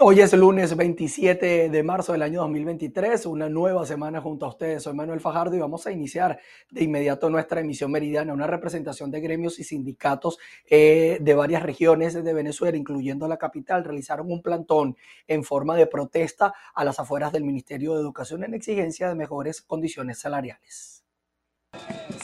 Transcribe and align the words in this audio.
Hoy 0.00 0.20
es 0.20 0.32
lunes 0.32 0.76
27 0.76 1.70
de 1.70 1.82
marzo 1.84 2.10
del 2.10 2.22
año 2.22 2.40
2023, 2.40 3.26
una 3.26 3.48
nueva 3.48 3.86
semana 3.86 4.20
junto 4.20 4.44
a 4.44 4.48
ustedes. 4.48 4.82
Soy 4.82 4.92
Manuel 4.92 5.20
Fajardo 5.20 5.54
y 5.54 5.60
vamos 5.60 5.86
a 5.86 5.92
iniciar 5.92 6.40
de 6.68 6.82
inmediato 6.82 7.30
nuestra 7.30 7.60
emisión 7.60 7.92
meridiana, 7.92 8.32
una 8.32 8.48
representación 8.48 9.12
de 9.12 9.20
gremios 9.20 9.60
y 9.60 9.62
sindicatos 9.62 10.38
eh, 10.68 11.18
de 11.20 11.34
varias 11.34 11.62
regiones 11.62 12.12
de 12.12 12.32
Venezuela, 12.32 12.76
incluyendo 12.76 13.28
la 13.28 13.36
capital, 13.36 13.84
realizaron 13.84 14.32
un 14.32 14.42
plantón 14.42 14.96
en 15.28 15.44
forma 15.44 15.76
de 15.76 15.86
protesta 15.86 16.52
a 16.74 16.84
las 16.84 16.98
afueras 16.98 17.30
del 17.30 17.44
Ministerio 17.44 17.94
de 17.94 18.00
Educación 18.00 18.42
en 18.42 18.54
exigencia 18.54 19.08
de 19.08 19.14
mejores 19.14 19.62
condiciones 19.62 20.18
salariales. 20.18 21.04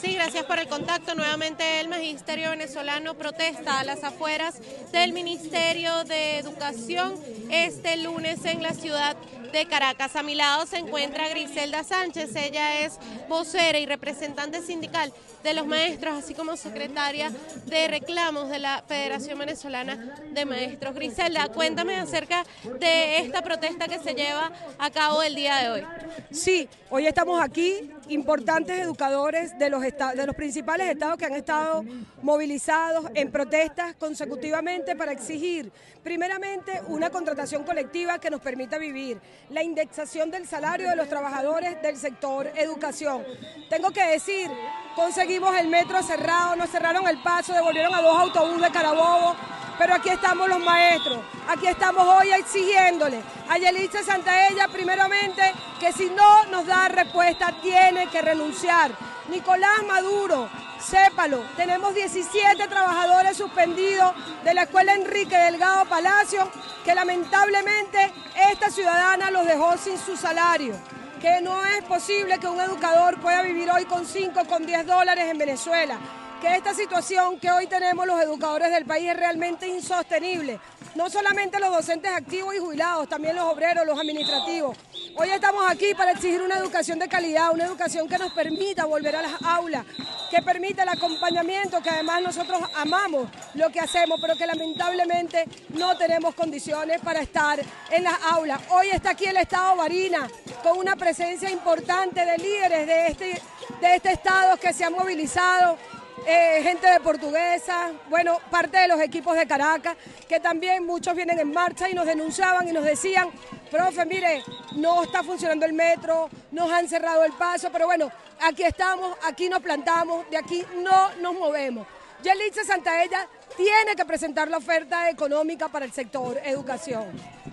Sí, 0.01 0.10
gracias 0.23 0.45
por 0.45 0.59
el 0.59 0.67
contacto. 0.67 1.15
Nuevamente 1.15 1.79
el 1.79 1.87
Magisterio 1.87 2.51
venezolano 2.51 3.15
protesta 3.15 3.79
a 3.79 3.83
las 3.83 4.03
afueras 4.03 4.53
del 4.91 5.13
Ministerio 5.13 6.03
de 6.03 6.37
Educación 6.37 7.15
este 7.49 7.97
lunes 7.97 8.45
en 8.45 8.61
la 8.61 8.75
ciudad 8.75 9.17
de 9.51 9.65
Caracas. 9.65 10.15
A 10.15 10.21
mi 10.21 10.35
lado 10.35 10.67
se 10.67 10.77
encuentra 10.77 11.27
Griselda 11.29 11.83
Sánchez, 11.83 12.35
ella 12.35 12.81
es 12.81 12.99
vocera 13.27 13.79
y 13.79 13.87
representante 13.87 14.61
sindical 14.61 15.11
de 15.43 15.53
los 15.53 15.65
maestros, 15.65 16.23
así 16.23 16.33
como 16.33 16.55
secretaria 16.55 17.31
de 17.65 17.87
reclamos 17.87 18.49
de 18.49 18.59
la 18.59 18.83
Federación 18.87 19.39
Venezolana 19.39 20.15
de 20.31 20.45
Maestros. 20.45 20.93
Griselda, 20.93 21.47
cuéntame 21.49 21.95
acerca 21.95 22.45
de 22.79 23.19
esta 23.19 23.41
protesta 23.41 23.87
que 23.87 23.99
se 23.99 24.13
lleva 24.13 24.51
a 24.77 24.89
cabo 24.91 25.23
el 25.23 25.35
día 25.35 25.57
de 25.57 25.69
hoy. 25.69 25.83
Sí, 26.31 26.69
hoy 26.89 27.07
estamos 27.07 27.41
aquí, 27.41 27.91
importantes 28.07 28.79
educadores 28.79 29.57
de 29.57 29.69
los, 29.69 29.83
de 30.15 30.25
los 30.25 30.35
principales 30.35 30.89
estados 30.89 31.17
que 31.17 31.25
han 31.25 31.33
estado 31.33 31.83
movilizados 32.21 33.05
en 33.13 33.31
protestas 33.31 33.95
consecutivamente 33.95 34.95
para 34.95 35.11
exigir, 35.11 35.71
primeramente, 36.03 36.81
una 36.87 37.09
contratación 37.09 37.63
colectiva 37.63 38.19
que 38.19 38.29
nos 38.29 38.41
permita 38.41 38.77
vivir, 38.77 39.19
la 39.49 39.63
indexación 39.63 40.31
del 40.31 40.47
salario 40.47 40.89
de 40.89 40.95
los 40.95 41.07
trabajadores 41.07 41.81
del 41.81 41.97
sector 41.97 42.51
educación. 42.55 43.23
Tengo 43.69 43.91
que 43.91 44.03
decir, 44.05 44.49
conseguimos 44.95 45.55
el 45.57 45.67
metro 45.67 46.01
cerrado, 46.03 46.55
nos 46.55 46.69
cerraron 46.69 47.07
el 47.07 47.17
paso, 47.19 47.53
devolvieron 47.53 47.93
a 47.93 48.01
dos 48.01 48.17
autobuses 48.17 48.61
de 48.61 48.71
Carabobo, 48.71 49.35
pero 49.77 49.95
aquí 49.95 50.09
estamos 50.09 50.47
los 50.47 50.59
maestros, 50.59 51.19
aquí 51.47 51.67
estamos 51.67 52.05
hoy 52.05 52.31
exigiéndole 52.31 53.21
a 53.49 53.57
Yelitza 53.57 54.03
Santaella 54.03 54.67
primeramente 54.67 55.41
que 55.79 55.91
si 55.91 56.09
no 56.09 56.45
nos 56.45 56.65
da 56.65 56.87
respuesta 56.87 57.53
tiene 57.61 58.07
que 58.07 58.21
renunciar. 58.21 58.91
Nicolás 59.29 59.83
Maduro, 59.87 60.49
sépalo, 60.79 61.43
tenemos 61.55 61.95
17 61.95 62.67
trabajadores 62.67 63.37
suspendidos 63.37 64.13
de 64.43 64.53
la 64.53 64.63
Escuela 64.63 64.93
Enrique 64.93 65.37
Delgado 65.37 65.85
Palacio 65.85 66.47
que 66.83 66.93
lamentablemente 66.93 68.11
esta 68.51 68.69
ciudadana 68.69 69.31
los 69.31 69.45
dejó 69.45 69.77
sin 69.77 69.97
su 69.97 70.17
salario 70.17 70.75
que 71.21 71.39
no 71.39 71.63
es 71.63 71.83
posible 71.83 72.39
que 72.39 72.47
un 72.47 72.59
educador 72.59 73.19
pueda 73.21 73.43
vivir 73.43 73.69
hoy 73.69 73.85
con 73.85 74.07
5, 74.07 74.43
con 74.45 74.65
10 74.65 74.87
dólares 74.87 75.25
en 75.29 75.37
Venezuela, 75.37 75.99
que 76.41 76.55
esta 76.55 76.73
situación 76.73 77.39
que 77.39 77.51
hoy 77.51 77.67
tenemos 77.67 78.07
los 78.07 78.19
educadores 78.19 78.71
del 78.71 78.85
país 78.85 79.11
es 79.11 79.15
realmente 79.15 79.67
insostenible. 79.67 80.59
No 80.95 81.11
solamente 81.11 81.59
los 81.59 81.69
docentes 81.71 82.11
activos 82.11 82.55
y 82.55 82.57
jubilados, 82.57 83.07
también 83.07 83.35
los 83.35 83.45
obreros, 83.45 83.85
los 83.85 83.99
administrativos. 83.99 84.75
Hoy 85.15 85.29
estamos 85.29 85.63
aquí 85.69 85.93
para 85.95 86.11
exigir 86.11 86.41
una 86.41 86.57
educación 86.57 86.97
de 86.97 87.09
calidad, 87.09 87.51
una 87.51 87.65
educación 87.65 88.07
que 88.07 88.17
nos 88.17 88.31
permita 88.31 88.85
volver 88.85 89.15
a 89.15 89.21
las 89.21 89.41
aulas, 89.41 89.85
que 90.29 90.41
permita 90.41 90.83
el 90.83 90.89
acompañamiento, 90.89 91.81
que 91.81 91.89
además 91.89 92.21
nosotros 92.21 92.61
amamos 92.75 93.27
lo 93.55 93.69
que 93.69 93.81
hacemos, 93.81 94.19
pero 94.21 94.35
que 94.35 94.47
lamentablemente 94.47 95.45
no 95.69 95.97
tenemos 95.97 96.33
condiciones 96.33 97.01
para 97.01 97.21
estar 97.21 97.59
en 97.89 98.03
las 98.03 98.13
aulas. 98.31 98.61
Hoy 98.69 98.87
está 98.89 99.11
aquí 99.11 99.25
el 99.25 99.37
Estado 99.37 99.75
Barina 99.75 100.29
con 100.63 100.77
una 100.77 100.95
presencia 100.95 101.49
importante 101.49 102.25
de 102.25 102.37
líderes 102.37 102.87
de 102.87 103.07
este, 103.07 103.41
de 103.81 103.95
este 103.95 104.11
Estado 104.13 104.55
que 104.57 104.71
se 104.71 104.85
han 104.85 104.93
movilizado 104.93 105.77
eh, 106.25 106.59
gente 106.63 106.87
de 106.87 106.99
Portuguesa, 106.99 107.91
bueno, 108.09 108.39
parte 108.49 108.77
de 108.77 108.87
los 108.87 108.99
equipos 109.01 109.35
de 109.35 109.47
Caracas, 109.47 109.95
que 110.27 110.39
también 110.39 110.85
muchos 110.85 111.15
vienen 111.15 111.39
en 111.39 111.51
marcha 111.51 111.89
y 111.89 111.93
nos 111.93 112.05
denunciaban 112.05 112.67
y 112.67 112.71
nos 112.71 112.83
decían, 112.83 113.29
profe, 113.69 114.05
mire, 114.05 114.43
no 114.75 115.03
está 115.03 115.23
funcionando 115.23 115.65
el 115.65 115.73
metro, 115.73 116.29
nos 116.51 116.71
han 116.71 116.87
cerrado 116.87 117.23
el 117.23 117.33
paso, 117.33 117.69
pero 117.71 117.85
bueno, 117.85 118.11
aquí 118.41 118.63
estamos, 118.63 119.17
aquí 119.23 119.49
nos 119.49 119.61
plantamos, 119.61 120.29
de 120.29 120.37
aquí 120.37 120.63
no 120.83 121.15
nos 121.15 121.33
movemos. 121.33 121.87
Yelitza 122.21 122.63
Santaella 122.63 123.27
tiene 123.57 123.95
que 123.95 124.05
presentar 124.05 124.49
la 124.49 124.57
oferta 124.57 125.09
económica 125.09 125.67
para 125.67 125.85
el 125.85 125.91
sector 125.91 126.39
educación. 126.43 127.05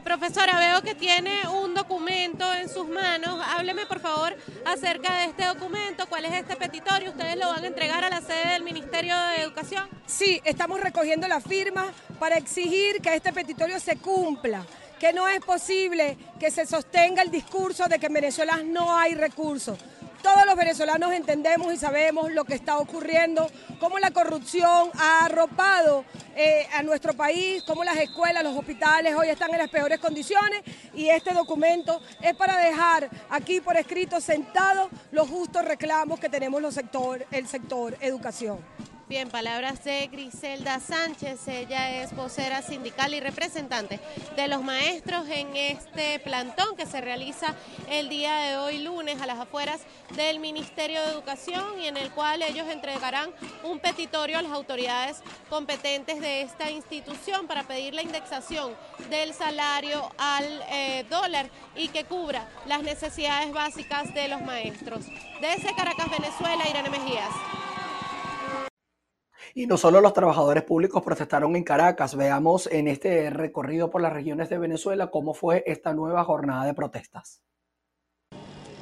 Profesora, 0.05 0.59
veo 0.59 0.83
que 0.83 0.95
tiene 0.95 1.47
un 1.49 1.75
documento 1.75 2.53
en 2.55 2.69
sus 2.69 2.89
manos. 2.89 3.45
Hábleme, 3.47 3.87
por 3.87 4.01
favor, 4.01 4.35
acerca 4.65 5.19
de 5.19 5.25
este 5.27 5.45
documento. 5.45 6.07
¿Cuál 6.09 6.25
es 6.25 6.33
este 6.35 6.57
petitorio? 6.57 7.11
¿Ustedes 7.11 7.37
lo 7.37 7.49
van 7.49 7.65
a 7.65 7.67
entregar 7.67 8.05
a 8.05 8.11
la 8.11 8.21
sede 8.21 8.53
del 8.53 8.63
Ministerio 8.63 9.17
de 9.17 9.43
Educación? 9.43 9.89
Sí, 10.07 10.41
estamos 10.45 10.81
recogiendo 10.81 11.29
la 11.29 11.41
firma 11.41 11.93
para 12.19 12.37
exigir 12.37 13.01
que 13.03 13.15
este 13.15 13.33
petitorio 13.33 13.79
se 13.81 13.97
cumpla 13.97 14.65
que 14.99 15.13
no 15.13 15.29
es 15.29 15.41
posible 15.41 16.17
que 16.41 16.51
se 16.51 16.67
sostenga 16.67 17.23
el 17.23 17.31
discurso 17.31 17.87
de 17.87 17.99
que 17.99 18.07
en 18.07 18.13
Venezuela 18.15 18.61
no 18.65 18.99
hay 18.99 19.15
recursos. 19.15 19.79
Todos 20.35 20.45
los 20.45 20.57
venezolanos 20.57 21.15
entendemos 21.15 21.73
y 21.73 21.79
sabemos 21.79 22.31
lo 22.33 22.45
que 22.45 22.53
está 22.53 22.77
ocurriendo, 22.77 23.51
cómo 23.81 23.99
la 23.99 24.11
corrupción 24.11 24.91
ha 24.93 25.25
arropado 25.25 26.05
eh, 26.37 26.67
a 26.75 26.83
nuestro 26.83 27.15
país, 27.15 27.63
cómo 27.63 27.83
las 27.83 27.97
escuelas, 27.97 28.45
los 28.45 28.55
hospitales 28.55 29.15
hoy 29.17 29.31
están 29.31 29.53
en 29.53 29.59
las 29.59 29.71
peores 29.71 29.99
condiciones 29.99 30.61
y 30.93 31.09
este 31.09 31.33
documento 31.33 32.03
es 32.21 32.35
para 32.35 32.59
dejar 32.59 33.09
aquí 33.31 33.63
por 33.63 33.79
escrito 33.79 34.21
sentado 34.21 34.91
los 35.13 35.31
justos 35.31 35.65
reclamos 35.65 36.21
que 36.21 36.29
tenemos 36.29 36.75
sector, 36.75 37.25
el 37.31 37.49
sector 37.49 37.97
educación. 38.03 38.59
Bien, 39.09 39.31
palabras 39.31 39.85
de 39.85 40.07
Griselda 40.09 40.81
Sánchez, 40.81 41.49
ella 41.49 42.03
es 42.03 42.15
vocera 42.15 42.61
sindical 42.61 43.15
y 43.15 43.21
representante 43.21 43.99
de 44.37 44.49
los 44.49 44.63
maestros 44.63 45.27
en 45.31 45.57
este 45.57 46.19
plantón 46.19 46.77
que 46.77 46.85
se 46.85 47.01
realiza 47.01 47.55
el 47.89 48.11
día 48.11 48.37
de 48.37 48.59
hoy 48.59 48.83
lunes 48.83 49.19
a 49.23 49.27
las 49.27 49.39
afueras 49.39 49.81
del 50.15 50.41
Ministerio 50.41 51.01
de 51.01 51.13
Educación 51.13 51.81
y 51.81 51.87
en 51.87 51.97
el 51.97 52.11
cual 52.11 52.43
ellos 52.43 52.69
entregarán 52.69 53.31
un 53.65 53.79
petitorio 53.79 54.37
a 54.37 54.43
las 54.43 54.53
autoridades 54.53 55.23
competentes 55.49 56.21
de 56.21 56.43
esta 56.43 56.71
institución 56.71 57.47
para 57.47 57.63
pedir 57.63 57.95
la 57.95 58.03
indexación 58.03 58.75
del 59.09 59.33
salario 59.33 60.07
al 60.19 60.45
eh, 60.69 61.07
dólar 61.09 61.49
y 61.75 61.89
que 61.89 62.05
cubra 62.05 62.47
las 62.67 62.83
necesidades 62.83 63.55
básicas 63.55 64.13
de 64.13 64.29
los 64.29 64.43
maestros. 64.43 65.07
Desde 65.41 65.75
Caracas, 65.75 66.11
Venezuela, 66.11 66.69
Irene 66.69 66.91
Mejías. 66.91 67.33
Y 69.55 69.67
no 69.67 69.77
solo 69.77 70.01
los 70.01 70.13
trabajadores 70.13 70.65
públicos 70.65 71.03
protestaron 71.03 71.57
en 71.57 71.65
Caracas, 71.65 72.15
veamos 72.15 72.67
en 72.67 72.89
este 72.89 73.31
recorrido 73.31 73.91
por 73.91 74.01
las 74.01 74.13
regiones 74.13 74.49
de 74.49 74.59
Venezuela 74.59 75.11
cómo 75.11 75.35
fue 75.35 75.63
esta 75.67 75.93
nueva 75.95 76.25
jornada 76.25 76.65
de 76.65 76.75
protestas. 76.75 77.43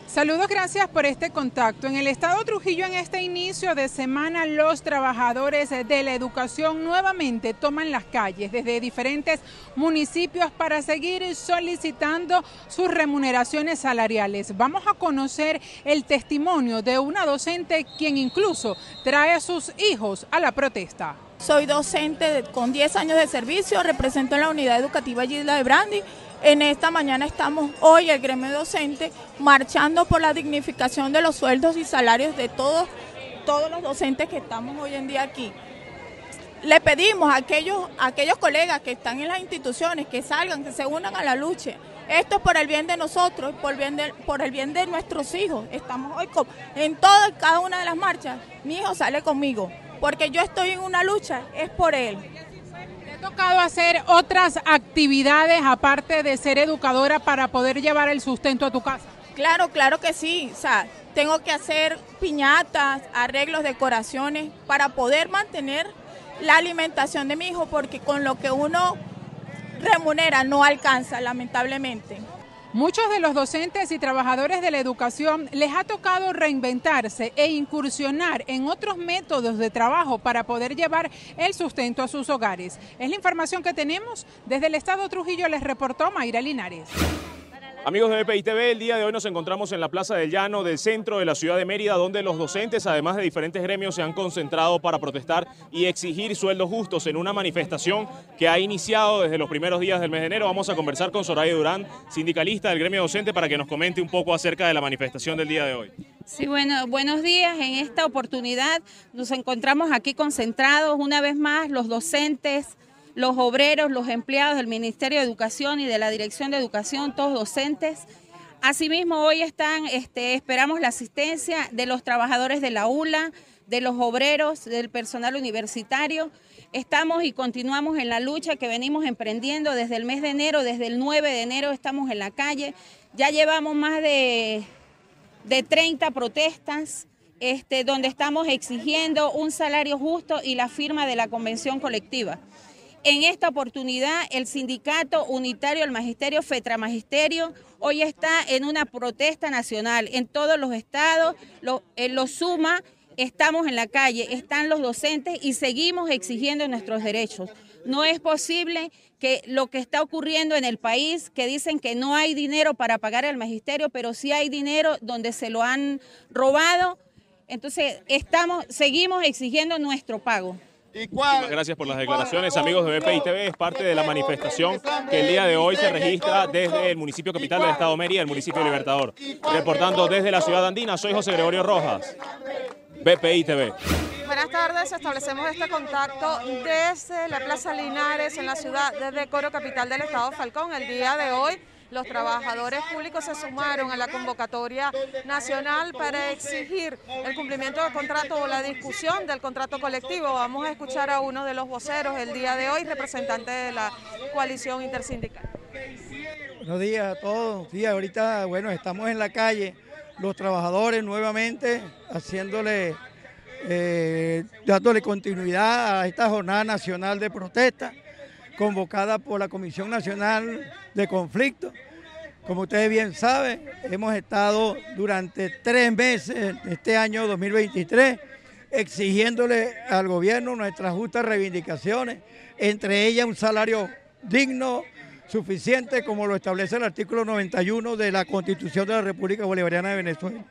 Saludos, 0.06 0.47
gracias 0.49 0.89
por 0.89 1.05
este 1.05 1.31
contacto. 1.31 1.89
En 1.89 1.97
el 1.97 2.06
estado 2.06 2.43
Trujillo, 2.44 2.87
en 2.87 2.94
este 2.94 3.22
inicio 3.22 3.75
de 3.75 3.89
semana, 3.89 4.47
los 4.47 4.83
trabajadores 4.83 5.71
de 5.71 6.03
la 6.05 6.15
educación 6.15 6.84
nuevamente 6.84 7.55
toman 7.55 7.91
las 7.91 8.05
calles 8.05 8.53
desde 8.53 8.81
diferentes 8.81 9.41
municipios 9.75 10.53
para 10.53 10.81
seguir 10.81 11.34
solicitando 11.34 12.44
sus 12.69 12.89
remuneraciones 12.89 13.81
salariales. 13.81 14.56
Vamos 14.56 14.84
a 14.87 14.94
conocer 14.94 15.61
el 15.84 16.05
testimonio 16.05 16.83
de 16.83 17.00
una 17.00 17.27
docente 17.27 17.84
quien 17.99 18.17
incluso 18.17 18.77
trae 19.03 19.33
a 19.33 19.41
sus 19.41 19.73
hijos 19.77 20.27
a 20.31 20.38
la 20.38 20.53
protesta. 20.53 21.17
Soy 21.38 21.67
docente 21.67 22.44
con 22.53 22.73
10 22.73 22.97
años 22.97 23.19
de 23.19 23.27
servicio, 23.27 23.83
represento 23.83 24.37
en 24.37 24.41
la 24.41 24.49
unidad 24.49 24.78
educativa 24.78 25.27
Gilda 25.27 25.56
de 25.56 25.65
Brandi 25.65 26.03
en 26.46 26.62
esta 26.62 26.93
mañana 26.93 27.26
estamos 27.26 27.72
hoy, 27.81 28.08
el 28.08 28.20
gremio 28.20 28.52
docente, 28.52 29.10
marchando 29.40 30.04
por 30.04 30.20
la 30.20 30.32
dignificación 30.32 31.12
de 31.12 31.20
los 31.20 31.34
sueldos 31.34 31.76
y 31.76 31.82
salarios 31.82 32.37
de 32.37 32.48
todos, 32.48 32.88
todos 33.44 33.69
los 33.69 33.82
docentes 33.82 34.28
que 34.28 34.37
estamos 34.37 34.81
hoy 34.81 34.94
en 34.94 35.08
día 35.08 35.22
aquí. 35.22 35.52
Le 36.62 36.81
pedimos 36.81 37.34
a 37.34 37.38
aquellos, 37.38 37.88
aquellos 37.98 38.38
colegas 38.38 38.81
que 38.82 38.93
están 38.93 39.20
en 39.20 39.26
las 39.26 39.40
instituciones 39.40 40.06
que 40.06 40.22
salgan, 40.22 40.62
que 40.62 40.70
se 40.70 40.87
unan 40.87 41.16
a 41.16 41.25
la 41.25 41.34
lucha. 41.34 41.72
Esto 42.08 42.37
es 42.37 42.43
por 42.43 42.56
el 42.56 42.69
bien 42.69 42.87
de 42.87 42.96
nosotros, 42.96 43.52
por 43.60 43.72
el 43.72 43.78
bien 43.78 43.96
de, 43.96 44.14
por 44.25 44.40
el 44.40 44.52
bien 44.52 44.72
de 44.72 44.87
nuestros 44.87 45.34
hijos. 45.34 45.66
Estamos 45.72 46.16
hoy 46.16 46.28
en 46.76 46.94
todas 46.94 47.32
cada 47.40 47.58
una 47.58 47.81
de 47.81 47.87
las 47.87 47.96
marchas. 47.96 48.38
Mi 48.62 48.76
hijo 48.76 48.94
sale 48.94 49.20
conmigo, 49.20 49.69
porque 49.99 50.31
yo 50.31 50.40
estoy 50.42 50.70
en 50.70 50.78
una 50.78 51.02
lucha, 51.02 51.42
es 51.56 51.70
por 51.70 51.96
él 51.96 52.45
ha 53.16 53.30
tocado 53.30 53.60
hacer 53.60 54.02
otras 54.06 54.58
actividades 54.64 55.60
aparte 55.64 56.22
de 56.22 56.36
ser 56.36 56.58
educadora 56.58 57.18
para 57.18 57.48
poder 57.48 57.80
llevar 57.80 58.08
el 58.08 58.20
sustento 58.20 58.66
a 58.66 58.70
tu 58.70 58.82
casa? 58.82 59.06
Claro, 59.34 59.68
claro 59.68 59.98
que 60.00 60.12
sí. 60.12 60.50
O 60.52 60.56
sea, 60.56 60.86
tengo 61.14 61.38
que 61.40 61.52
hacer 61.52 61.98
piñatas, 62.20 63.02
arreglos, 63.14 63.62
decoraciones 63.62 64.50
para 64.66 64.90
poder 64.90 65.28
mantener 65.28 65.86
la 66.40 66.56
alimentación 66.56 67.28
de 67.28 67.36
mi 67.36 67.48
hijo, 67.48 67.66
porque 67.66 68.00
con 68.00 68.22
lo 68.24 68.38
que 68.38 68.50
uno 68.50 68.96
remunera, 69.80 70.44
no 70.44 70.64
alcanza, 70.64 71.20
lamentablemente. 71.20 72.18
Muchos 72.76 73.08
de 73.08 73.20
los 73.20 73.32
docentes 73.32 73.90
y 73.90 73.99
trabajadores 73.99 74.61
de 74.61 74.70
la 74.70 74.78
educación 74.78 75.49
les 75.50 75.73
ha 75.75 75.84
tocado 75.84 76.34
reinventarse 76.34 77.32
e 77.34 77.46
incursionar 77.46 78.44
en 78.49 78.69
otros 78.69 78.99
métodos 78.99 79.56
de 79.56 79.70
trabajo 79.70 80.19
para 80.19 80.44
poder 80.44 80.76
llevar 80.76 81.11
el 81.38 81.55
sustento 81.55 82.02
a 82.02 82.08
sus 82.08 82.28
hogares. 82.28 82.78
Es 82.99 83.08
la 83.08 83.17
información 83.17 83.62
que 83.62 83.73
tenemos. 83.73 84.26
Desde 84.44 84.67
el 84.67 84.75
Estado 84.75 85.08
Trujillo 85.08 85.49
les 85.49 85.62
reportó 85.62 86.11
Mayra 86.11 86.43
Linares. 86.43 86.87
Amigos 87.87 88.11
de 88.11 88.25
BPI 88.25 88.43
TV, 88.43 88.73
el 88.73 88.81
día 88.81 88.97
de 88.97 89.05
hoy 89.05 89.12
nos 89.12 89.27
encontramos 89.27 89.71
en 89.71 89.79
la 89.79 89.88
Plaza 89.88 90.17
del 90.17 90.29
Llano 90.29 90.65
del 90.65 90.77
centro 90.77 91.21
de 91.21 91.25
la 91.25 91.37
ciudad 91.37 91.56
de 91.56 91.65
Mérida, 91.65 91.94
donde 91.94 92.21
los 92.21 92.37
docentes, 92.37 92.85
además 92.88 93.15
de 93.15 93.23
diferentes 93.23 93.62
gremios, 93.62 93.94
se 93.94 94.03
han 94.03 94.12
concentrado 94.12 94.81
para 94.81 94.99
protestar 94.99 95.47
y 95.71 95.85
exigir 95.85 96.35
sueldos 96.35 96.69
justos 96.69 97.06
en 97.06 97.17
una 97.17 97.33
manifestación 97.33 98.09
que 98.37 98.49
ha 98.49 98.59
iniciado 98.59 99.23
desde 99.23 99.38
los 99.38 99.49
primeros 99.49 99.79
días 99.79 100.00
del 100.00 100.11
mes 100.11 100.19
de 100.19 100.27
enero. 100.27 100.47
Vamos 100.47 100.69
a 100.69 100.75
conversar 100.75 101.12
con 101.12 101.25
Soraya 101.25 101.55
Durán, 101.55 101.87
sindicalista 102.11 102.71
del 102.71 102.81
gremio 102.81 103.03
docente, 103.03 103.33
para 103.33 103.49
que 103.49 103.56
nos 103.56 103.69
comente 103.69 104.03
un 104.03 104.09
poco 104.09 104.35
acerca 104.35 104.67
de 104.67 104.75
la 104.75 104.81
manifestación 104.81 105.38
del 105.38 105.47
día 105.47 105.65
de 105.65 105.75
hoy. 105.75 105.93
Sí, 106.25 106.49
bueno, 106.49 106.88
buenos 106.88 107.23
días. 107.23 107.56
En 107.56 107.75
esta 107.75 108.05
oportunidad 108.05 108.83
nos 109.12 109.31
encontramos 109.31 109.93
aquí 109.93 110.12
concentrados 110.12 110.97
una 110.99 111.21
vez 111.21 111.37
más 111.37 111.71
los 111.71 111.87
docentes, 111.87 112.77
los 113.16 113.38
obreros, 113.38 113.90
los 113.90 114.08
empleados 114.08 114.58
del 114.58 114.66
Ministerio 114.66 115.18
de 115.18 115.24
Educación 115.24 115.80
y 115.80 115.86
de 115.86 115.98
la 115.98 116.10
Dirección 116.10 116.50
de 116.50 116.58
Educación, 116.58 117.16
todos 117.16 117.32
docentes. 117.32 118.00
Asimismo, 118.60 119.24
hoy 119.24 119.40
están, 119.40 119.86
este, 119.86 120.34
esperamos 120.34 120.80
la 120.80 120.88
asistencia 120.88 121.66
de 121.72 121.86
los 121.86 122.04
trabajadores 122.04 122.60
de 122.60 122.70
la 122.70 122.86
ULA, 122.86 123.32
de 123.66 123.80
los 123.80 123.96
obreros, 123.98 124.66
del 124.66 124.90
personal 124.90 125.34
universitario. 125.34 126.30
Estamos 126.74 127.24
y 127.24 127.32
continuamos 127.32 127.96
en 127.98 128.10
la 128.10 128.20
lucha 128.20 128.56
que 128.56 128.68
venimos 128.68 129.06
emprendiendo 129.06 129.72
desde 129.72 129.96
el 129.96 130.04
mes 130.04 130.20
de 130.20 130.28
enero, 130.28 130.62
desde 130.62 130.86
el 130.86 130.98
9 130.98 131.30
de 131.30 131.40
enero 131.40 131.70
estamos 131.70 132.10
en 132.10 132.18
la 132.18 132.30
calle. 132.30 132.74
Ya 133.14 133.30
llevamos 133.30 133.74
más 133.74 134.02
de, 134.02 134.62
de 135.44 135.62
30 135.62 136.10
protestas. 136.10 137.06
Este, 137.38 137.84
donde 137.84 138.08
estamos 138.08 138.48
exigiendo 138.48 139.30
un 139.30 139.52
salario 139.52 139.98
justo 139.98 140.40
y 140.42 140.54
la 140.54 140.70
firma 140.70 141.06
de 141.06 141.16
la 141.16 141.28
convención 141.28 141.80
colectiva. 141.80 142.38
En 143.08 143.23
esta 143.23 143.50
oportunidad, 143.50 144.25
el 144.32 144.49
Sindicato 144.49 145.26
Unitario 145.26 145.82
del 145.82 145.93
Magisterio, 145.93 146.43
FETRA 146.43 146.76
Magisterio, 146.76 147.55
hoy 147.79 148.03
está 148.03 148.43
en 148.49 148.64
una 148.64 148.85
protesta 148.85 149.49
nacional 149.49 150.08
en 150.11 150.26
todos 150.26 150.58
los 150.58 150.73
estados, 150.73 151.37
lo, 151.61 151.85
en 151.94 152.17
lo 152.17 152.26
suma, 152.26 152.82
estamos 153.17 153.69
en 153.69 153.76
la 153.76 153.87
calle, 153.87 154.35
están 154.35 154.69
los 154.69 154.82
docentes 154.82 155.38
y 155.41 155.53
seguimos 155.53 156.11
exigiendo 156.11 156.67
nuestros 156.67 157.05
derechos. 157.05 157.49
No 157.85 158.03
es 158.03 158.19
posible 158.19 158.91
que 159.20 159.41
lo 159.47 159.69
que 159.69 159.79
está 159.79 160.02
ocurriendo 160.02 160.56
en 160.56 160.64
el 160.64 160.76
país, 160.76 161.31
que 161.31 161.47
dicen 161.47 161.79
que 161.79 161.94
no 161.94 162.17
hay 162.17 162.35
dinero 162.35 162.75
para 162.75 162.99
pagar 162.99 163.25
al 163.25 163.37
magisterio, 163.37 163.88
pero 163.88 164.14
sí 164.14 164.32
hay 164.32 164.49
dinero 164.49 164.97
donde 165.00 165.32
se 165.32 165.49
lo 165.49 165.62
han 165.62 166.00
robado. 166.29 166.99
Entonces, 167.47 168.00
estamos, 168.09 168.64
seguimos 168.69 169.23
exigiendo 169.23 169.79
nuestro 169.79 170.19
pago. 170.19 170.56
Muchas 171.10 171.50
gracias 171.50 171.76
por 171.76 171.87
las 171.87 171.98
declaraciones, 171.98 172.56
amigos 172.56 172.87
de 172.87 172.98
BPI 172.98 173.20
TV. 173.20 173.46
Es 173.48 173.56
parte 173.56 173.84
de 173.84 173.94
la 173.94 174.02
manifestación 174.02 174.81
que 175.10 175.20
el 175.20 175.28
día 175.28 175.44
de 175.44 175.56
hoy 175.56 175.76
se 175.76 175.93
registra 175.93 176.46
desde 176.46 176.90
el 176.90 176.96
municipio 176.96 177.34
capital 177.34 177.60
del 177.60 177.70
Estado 177.70 177.90
de 177.90 177.96
Mérida, 177.98 178.22
el 178.22 178.26
municipio 178.26 178.64
Libertador. 178.64 179.12
Reportando 179.52 180.08
desde 180.08 180.31
la 180.31 180.40
ciudad 180.40 180.66
andina, 180.66 180.96
soy 180.96 181.12
José 181.12 181.32
Gregorio 181.32 181.62
Rojas, 181.62 182.16
BPI 183.04 183.44
TV. 183.44 183.75
Buenas 184.25 184.48
tardes, 184.48 184.90
establecemos 184.90 185.50
este 185.50 185.69
contacto 185.69 186.38
desde 186.64 187.28
la 187.28 187.40
Plaza 187.40 187.75
Linares 187.75 188.38
en 188.38 188.46
la 188.46 188.56
ciudad 188.56 188.92
de 189.12 189.26
Coro, 189.26 189.50
capital 189.50 189.90
del 189.90 190.00
Estado 190.00 190.32
Falcón. 190.32 190.72
El 190.72 190.88
día 190.88 191.16
de 191.16 191.31
hoy 191.32 191.58
los 191.91 192.06
trabajadores 192.06 192.81
públicos 192.93 193.25
se 193.25 193.35
sumaron 193.35 193.91
a 193.91 193.97
la 193.97 194.09
convocatoria 194.09 194.91
nacional 195.25 195.93
para 195.93 196.31
exigir 196.31 196.99
el 197.25 197.35
cumplimiento 197.35 197.83
del 197.83 197.93
contrato 197.93 198.37
o 198.37 198.47
la 198.47 198.62
discusión 198.62 199.27
del 199.27 199.41
contrato 199.41 199.81
colectivo. 199.81 200.33
Vamos 200.35 200.67
a 200.67 200.71
escuchar 200.71 201.11
a 201.11 201.21
uno 201.21 201.44
de 201.44 201.55
los 201.55 201.69
voceros 201.69 202.19
el 202.19 202.33
día 202.33 202.56
de 202.56 202.69
hoy, 202.71 202.85
representante 202.85 203.50
de 203.50 203.73
la 203.73 203.93
coalición 204.33 204.83
intersindical. 204.83 205.49
Buenos 206.59 206.81
días 206.81 207.17
a 207.17 207.21
todos. 207.21 207.69
Sí, 207.71 207.87
ahorita, 207.87 208.47
bueno, 208.47 208.71
estamos 208.71 209.09
en 209.09 209.19
la 209.19 209.29
calle, 209.29 209.75
los 210.19 210.35
trabajadores 210.35 211.05
nuevamente 211.05 211.83
haciéndole, 212.11 212.97
eh, 213.65 214.44
dándole 214.65 215.00
continuidad 215.00 216.00
a 216.00 216.09
esta 216.09 216.29
jornada 216.29 216.65
nacional 216.65 217.21
de 217.21 217.31
protesta 217.31 217.93
convocada 218.56 219.19
por 219.19 219.41
la 219.41 219.49
Comisión 219.49 219.91
Nacional 219.91 220.73
de 220.94 221.08
Conflicto. 221.08 221.73
Como 222.47 222.62
ustedes 222.62 222.88
bien 222.88 223.12
saben, 223.14 223.62
hemos 223.85 224.14
estado 224.14 224.76
durante 224.97 225.50
tres 225.62 225.93
meses 225.93 226.62
de 226.64 226.73
este 226.73 226.97
año 226.97 227.26
2023 227.26 228.19
exigiéndole 228.70 229.75
al 229.88 230.08
gobierno 230.08 230.55
nuestras 230.55 230.93
justas 230.94 231.25
reivindicaciones, 231.25 232.19
entre 232.58 233.06
ellas 233.06 233.26
un 233.26 233.37
salario 233.37 233.88
digno, 234.23 234.82
suficiente, 235.29 236.05
como 236.05 236.26
lo 236.26 236.37
establece 236.37 236.76
el 236.76 236.85
artículo 236.85 237.25
91 237.25 237.97
de 237.97 238.12
la 238.12 238.25
Constitución 238.25 238.87
de 238.87 238.94
la 238.94 239.02
República 239.02 239.44
Bolivariana 239.44 239.91
de 239.91 239.97
Venezuela. 239.97 240.44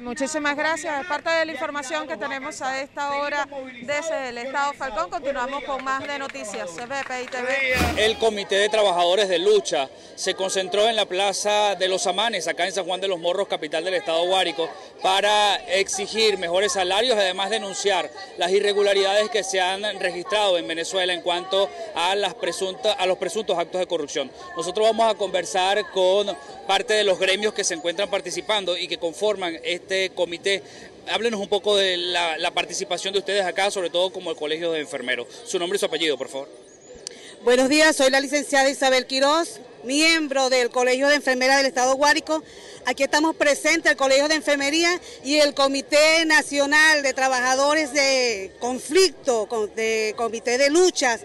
Muchísimas 0.00 0.56
gracias. 0.56 1.00
Es 1.00 1.06
parte 1.06 1.30
de 1.30 1.44
la 1.44 1.52
información 1.52 2.06
que 2.06 2.16
tenemos 2.16 2.60
a 2.62 2.80
esta 2.82 3.16
hora 3.16 3.48
desde 3.82 4.28
el 4.28 4.38
Estado 4.38 4.72
Falcón. 4.74 5.10
Continuamos 5.10 5.64
con 5.64 5.82
más 5.82 6.06
de 6.06 6.18
noticias. 6.18 6.70
CBPI 6.70 7.26
TV. 7.30 8.04
El 8.04 8.18
Comité 8.18 8.56
de 8.56 8.68
Trabajadores 8.68 9.28
de 9.28 9.38
Lucha 9.38 9.88
se 10.14 10.34
concentró 10.34 10.88
en 10.88 10.96
la 10.96 11.06
Plaza 11.06 11.74
de 11.76 11.88
los 11.88 12.06
Amanes, 12.06 12.48
acá 12.48 12.66
en 12.66 12.72
San 12.72 12.84
Juan 12.84 13.00
de 13.00 13.08
los 13.08 13.18
Morros, 13.18 13.48
capital 13.48 13.84
del 13.84 13.94
Estado 13.94 14.24
Guárico, 14.26 14.68
para 15.02 15.56
exigir 15.56 16.38
mejores 16.38 16.72
salarios 16.72 17.16
y 17.16 17.20
además 17.20 17.50
denunciar 17.50 18.10
las 18.38 18.50
irregularidades 18.50 19.30
que 19.30 19.44
se 19.44 19.60
han 19.60 19.82
registrado 20.00 20.58
en 20.58 20.66
Venezuela 20.66 21.12
en 21.12 21.22
cuanto 21.22 21.68
a, 21.94 22.14
las 22.14 22.34
presuntas, 22.34 22.96
a 22.98 23.06
los 23.06 23.18
presuntos 23.18 23.58
actos 23.58 23.80
de 23.80 23.86
corrupción. 23.86 24.30
Nosotros 24.56 24.86
vamos 24.86 25.10
a 25.10 25.16
conversar 25.16 25.90
con 25.90 26.36
parte 26.66 26.94
de 26.94 27.04
los 27.04 27.18
gremios 27.18 27.54
que 27.54 27.64
se 27.64 27.74
encuentran 27.74 28.10
participando 28.10 28.76
y 28.76 28.88
que 28.88 28.98
conforman 28.98 29.58
este 29.62 29.75
comité. 30.14 30.62
Háblenos 31.10 31.40
un 31.40 31.48
poco 31.48 31.76
de 31.76 31.96
la, 31.96 32.50
participación 32.52 33.12
de 33.12 33.20
ustedes 33.20 33.44
acá, 33.44 33.70
sobre 33.70 33.90
todo 33.90 34.10
como 34.10 34.30
el 34.30 34.36
Colegio 34.36 34.72
de 34.72 34.80
Enfermeros. 34.80 35.26
Su 35.44 35.58
nombre 35.58 35.76
y 35.76 35.78
su 35.78 35.86
apellido, 35.86 36.18
por 36.18 36.28
favor. 36.28 36.48
Buenos 37.44 37.68
días, 37.68 37.94
soy 37.94 38.10
la 38.10 38.20
licenciada 38.20 38.68
Isabel 38.68 39.06
Quiroz, 39.06 39.60
miembro 39.84 40.50
del 40.50 40.70
Colegio 40.70 41.06
de 41.08 41.14
Enfermeras 41.14 41.58
del 41.58 41.66
Estado 41.66 41.94
Guárico. 41.94 42.42
Aquí 42.86 43.04
estamos 43.04 43.36
presentes 43.36 43.92
el 43.92 43.96
Colegio 43.96 44.26
de 44.26 44.34
Enfermería 44.34 45.00
y 45.22 45.36
el 45.36 45.54
Comité 45.54 46.24
Nacional 46.24 47.02
de 47.02 47.12
Trabajadores 47.12 47.92
de 47.92 48.52
Conflicto, 48.58 49.48
de 49.76 50.14
Comité 50.16 50.58
de 50.58 50.70
Luchas, 50.70 51.20